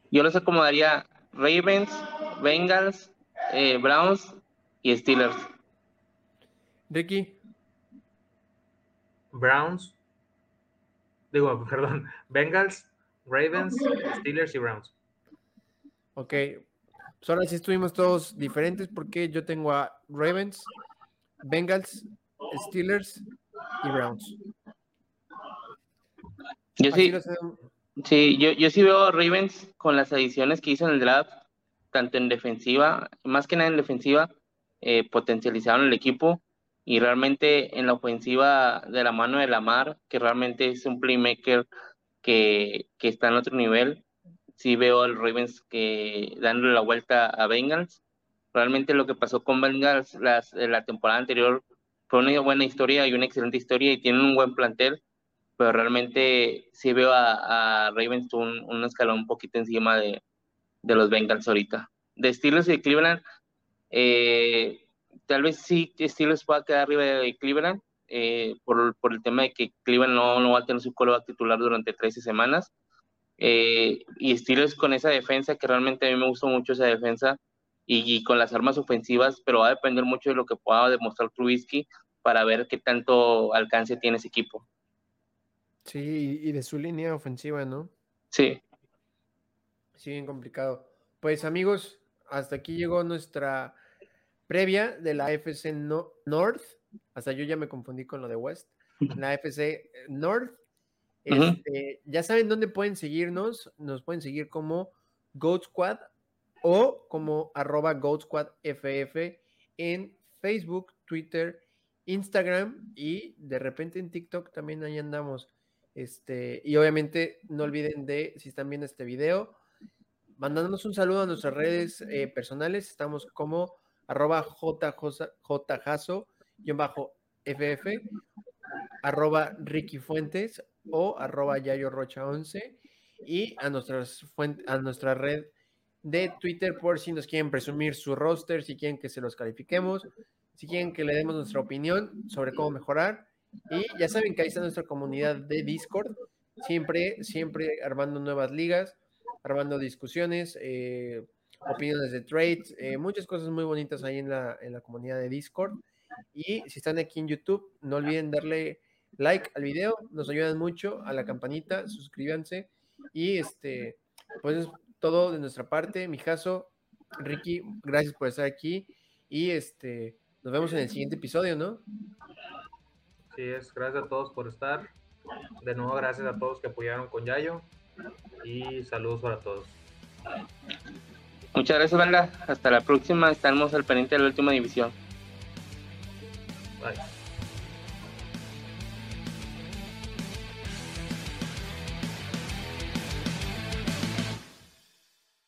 Yo 0.09 0.23
los 0.23 0.35
acomodaría 0.35 1.05
Ravens, 1.31 1.91
Bengals, 2.41 3.11
eh, 3.53 3.77
Browns 3.77 4.33
y 4.81 4.97
Steelers. 4.97 5.35
Ricky. 6.89 7.37
Browns. 9.31 9.93
Digo, 11.31 11.63
perdón. 11.69 12.07
Bengals, 12.29 12.87
Ravens, 13.27 13.75
Steelers 14.17 14.55
y 14.55 14.57
Browns. 14.57 14.91
Ok. 16.15 16.33
Pues 17.19 17.29
ahora 17.29 17.43
sí 17.45 17.53
estuvimos 17.53 17.93
todos 17.93 18.35
diferentes 18.35 18.87
porque 18.87 19.29
yo 19.29 19.45
tengo 19.45 19.71
a 19.71 20.01
Ravens, 20.09 20.65
Bengals, 21.43 22.07
Steelers 22.69 23.21
y 23.83 23.89
Browns. 23.89 24.35
Yo 26.77 26.91
sí, 26.91 27.13
sí 28.05 28.37
yo, 28.37 28.51
yo 28.51 28.69
sí 28.69 28.83
veo 28.83 29.11
Ravens 29.11 29.73
con 29.77 29.95
las 29.95 30.13
adiciones 30.13 30.61
que 30.61 30.71
hizo 30.71 30.87
en 30.87 30.95
el 30.95 30.99
draft, 30.99 31.31
tanto 31.91 32.17
en 32.17 32.29
defensiva, 32.29 33.09
más 33.23 33.47
que 33.47 33.55
nada 33.55 33.69
en 33.69 33.77
defensiva, 33.77 34.29
eh, 34.81 35.09
potencializaron 35.09 35.87
el 35.87 35.93
equipo 35.93 36.41
y 36.85 36.99
realmente 36.99 37.77
en 37.79 37.87
la 37.87 37.93
ofensiva 37.93 38.83
de 38.87 39.03
la 39.03 39.11
mano 39.11 39.39
de 39.39 39.47
Lamar, 39.47 39.97
que 40.07 40.19
realmente 40.19 40.69
es 40.69 40.85
un 40.85 40.99
playmaker 40.99 41.67
que, 42.21 42.87
que 42.97 43.07
está 43.07 43.29
en 43.29 43.35
otro 43.35 43.57
nivel, 43.57 44.03
sí 44.57 44.75
veo 44.75 45.03
al 45.03 45.15
Ravens 45.15 45.61
que 45.61 46.35
dándole 46.39 46.73
la 46.73 46.81
vuelta 46.81 47.27
a 47.27 47.47
Bengals. 47.47 48.03
Realmente 48.53 48.93
lo 48.93 49.05
que 49.05 49.15
pasó 49.15 49.43
con 49.43 49.61
Bengals 49.61 50.15
las, 50.15 50.53
la 50.53 50.83
temporada 50.83 51.19
anterior 51.19 51.63
fue 52.07 52.19
una 52.19 52.39
buena 52.39 52.65
historia 52.65 53.07
y 53.07 53.13
una 53.13 53.25
excelente 53.25 53.57
historia 53.57 53.91
y 53.91 54.01
tienen 54.01 54.21
un 54.21 54.35
buen 54.35 54.55
plantel, 54.55 55.03
pero 55.57 55.71
realmente 55.71 56.69
sí 56.71 56.93
veo 56.93 57.11
a, 57.13 57.91
Ravens 57.95 58.33
un, 58.33 58.63
un, 58.69 58.83
escalón 58.83 59.19
un 59.19 59.27
poquito 59.27 59.57
encima 59.57 59.97
de, 59.97 60.21
de, 60.83 60.95
los 60.95 61.09
Bengals 61.09 61.47
ahorita. 61.47 61.89
De 62.15 62.33
Steelers 62.33 62.69
y 62.69 62.81
Cleveland, 62.81 63.21
eh, 63.89 64.85
tal 65.25 65.43
vez 65.43 65.57
sí 65.57 65.93
Steelers 65.99 66.45
pueda 66.45 66.63
quedar 66.63 66.81
arriba 66.81 67.03
de 67.03 67.37
Cleveland, 67.37 67.81
eh, 68.07 68.55
por, 68.63 68.95
por, 68.95 69.13
el 69.13 69.21
tema 69.21 69.41
de 69.43 69.51
que 69.51 69.73
Cleveland 69.83 70.13
no, 70.13 70.39
no 70.39 70.51
va 70.51 70.59
a 70.59 70.65
tener 70.65 70.81
su 70.81 70.93
coreback 70.93 71.25
titular 71.25 71.59
durante 71.59 71.93
13 71.93 72.21
semanas. 72.21 72.71
Eh, 73.39 74.03
y 74.17 74.37
Steelers 74.37 74.75
con 74.75 74.93
esa 74.93 75.09
defensa, 75.09 75.55
que 75.55 75.67
realmente 75.67 76.07
a 76.07 76.11
mí 76.11 76.19
me 76.19 76.27
gustó 76.27 76.47
mucho 76.47 76.73
esa 76.73 76.85
defensa, 76.85 77.37
y, 77.89 78.23
con 78.23 78.37
las 78.37 78.53
armas 78.53 78.77
ofensivas, 78.77 79.41
pero 79.45 79.59
va 79.59 79.67
a 79.67 79.75
depender 79.75 80.03
mucho 80.03 80.29
de 80.29 80.35
lo 80.35 80.45
que 80.45 80.57
pueda 80.57 80.89
demostrar 80.89 81.29
Trubisky 81.29 81.87
para 82.21 82.43
ver 82.43 82.67
qué 82.67 82.77
tanto 82.77 83.53
alcance 83.53 83.95
tiene 83.95 84.17
ese 84.17 84.27
equipo. 84.27 84.67
Sí, 85.87 86.41
y 86.43 86.51
de 86.51 86.63
su 86.63 86.77
línea 86.77 87.15
ofensiva, 87.15 87.63
¿no? 87.63 87.89
Sí. 88.29 88.61
Sí, 89.95 90.11
bien 90.11 90.25
complicado. 90.25 90.85
Pues 91.21 91.45
amigos, 91.45 91.99
hasta 92.29 92.57
aquí 92.57 92.75
llegó 92.75 93.03
nuestra 93.03 93.73
previa 94.47 94.91
de 94.97 95.13
la 95.13 95.31
FC 95.31 95.71
North. 95.71 96.61
Hasta 97.13 97.31
yo 97.31 97.45
ya 97.45 97.55
me 97.55 97.69
confundí 97.69 98.05
con 98.05 98.21
lo 98.21 98.27
de 98.27 98.35
West. 98.35 98.69
La 99.15 99.33
FC 99.33 99.89
North. 100.09 100.51
Este, 101.23 102.01
ya 102.05 102.21
saben 102.21 102.49
dónde 102.49 102.67
pueden 102.67 102.97
seguirnos. 102.97 103.71
Nos 103.77 104.03
pueden 104.03 104.21
seguir 104.21 104.49
como 104.49 104.91
Goat 105.33 105.63
Squad 105.63 105.99
o 106.63 107.07
como 107.07 107.51
arroba 107.55 107.93
Goat 107.93 108.23
Squad 108.23 108.47
FF 108.61 109.39
en 109.77 110.17
Facebook, 110.41 110.93
Twitter, 111.05 111.63
Instagram 112.05 112.91
y 112.95 113.35
de 113.37 113.59
repente 113.59 113.99
en 113.99 114.11
TikTok 114.11 114.51
también 114.51 114.83
ahí 114.83 114.97
andamos. 114.97 115.49
Este, 115.97 116.61
y 116.63 116.75
obviamente 116.75 117.39
no 117.49 117.63
olviden 117.63 118.05
de, 118.05 118.35
si 118.37 118.49
están 118.49 118.69
viendo 118.69 118.85
este 118.85 119.03
video, 119.03 119.57
mandándonos 120.37 120.85
un 120.85 120.93
saludo 120.93 121.23
a 121.23 121.25
nuestras 121.25 121.55
redes 121.55 122.01
eh, 122.01 122.27
personales. 122.27 122.87
Estamos 122.87 123.25
como 123.33 123.73
arroba 124.05 124.43
jjaso, 124.43 126.27
bajo 126.75 127.13
ff, 127.43 127.87
arroba 129.01 129.57
Ricky 129.57 129.97
Fuentes 129.97 130.63
o 130.91 131.17
arroba 131.17 131.57
Yayo 131.57 131.89
Rocha 131.89 132.27
11 132.27 132.77
y 133.25 133.55
a, 133.57 133.71
nuestras 133.71 134.23
a 134.67 134.77
nuestra 134.77 135.15
red 135.15 135.45
de 136.03 136.31
Twitter 136.39 136.77
por 136.77 136.99
si 136.99 137.11
nos 137.11 137.25
quieren 137.25 137.49
presumir 137.49 137.95
su 137.95 138.13
roster, 138.13 138.63
si 138.63 138.77
quieren 138.77 138.99
que 138.99 139.09
se 139.09 139.19
los 139.19 139.35
califiquemos, 139.35 140.07
si 140.53 140.67
quieren 140.67 140.93
que 140.93 141.03
le 141.03 141.15
demos 141.15 141.33
nuestra 141.33 141.59
opinión 141.59 142.29
sobre 142.29 142.53
cómo 142.53 142.69
mejorar. 142.69 143.27
Y 143.71 143.85
ya 143.99 144.07
saben 144.07 144.35
que 144.35 144.41
ahí 144.41 144.47
está 144.47 144.61
nuestra 144.61 144.83
comunidad 144.83 145.35
de 145.35 145.63
Discord, 145.63 146.15
siempre, 146.65 147.23
siempre 147.23 147.81
armando 147.83 148.19
nuevas 148.19 148.51
ligas, 148.51 148.95
armando 149.43 149.79
discusiones, 149.79 150.57
eh, 150.61 151.25
opiniones 151.59 152.11
de 152.11 152.21
trades, 152.21 152.75
eh, 152.77 152.97
muchas 152.97 153.25
cosas 153.25 153.49
muy 153.49 153.63
bonitas 153.63 154.03
ahí 154.03 154.19
en 154.19 154.29
la, 154.29 154.57
en 154.61 154.73
la 154.73 154.81
comunidad 154.81 155.19
de 155.19 155.29
Discord. 155.29 155.73
Y 156.33 156.63
si 156.67 156.79
están 156.79 156.97
aquí 156.97 157.19
en 157.19 157.27
YouTube, 157.27 157.71
no 157.81 157.97
olviden 157.97 158.31
darle 158.31 158.79
like 159.17 159.49
al 159.55 159.63
video, 159.63 159.95
nos 160.11 160.29
ayudan 160.29 160.57
mucho, 160.57 161.01
a 161.03 161.13
la 161.13 161.25
campanita, 161.25 161.87
suscríbanse 161.87 162.69
y 163.13 163.37
este, 163.37 163.97
pues 164.41 164.67
todo 164.99 165.31
de 165.31 165.39
nuestra 165.39 165.67
parte, 165.69 166.07
mi 166.07 166.17
caso, 166.17 166.69
Ricky, 167.19 167.61
gracias 167.83 168.13
por 168.13 168.27
estar 168.27 168.45
aquí 168.45 168.85
y 169.29 169.51
este, 169.51 170.17
nos 170.43 170.53
vemos 170.53 170.73
en 170.73 170.79
el 170.79 170.89
siguiente 170.89 171.15
episodio, 171.15 171.55
¿no? 171.55 171.81
Sí, 173.37 173.43
es, 173.43 173.71
gracias 173.71 174.05
a 174.05 174.07
todos 174.07 174.31
por 174.31 174.47
estar. 174.47 174.89
De 175.61 175.75
nuevo, 175.75 175.93
gracias 175.93 176.25
a 176.25 176.39
todos 176.39 176.59
que 176.59 176.69
apoyaron 176.69 177.07
con 177.07 177.23
Yayo 177.23 177.61
y 178.43 178.83
saludos 178.83 179.21
para 179.21 179.37
todos. 179.37 179.67
Muchas 181.53 181.77
gracias, 181.77 181.99
banda. 181.99 182.31
Hasta 182.47 182.71
la 182.71 182.81
próxima. 182.81 183.29
Estamos 183.29 183.75
al 183.75 183.83
pendiente 183.83 184.15
de 184.15 184.23
la 184.23 184.27
última 184.29 184.53
división. 184.53 184.91
Bye. 186.81 187.16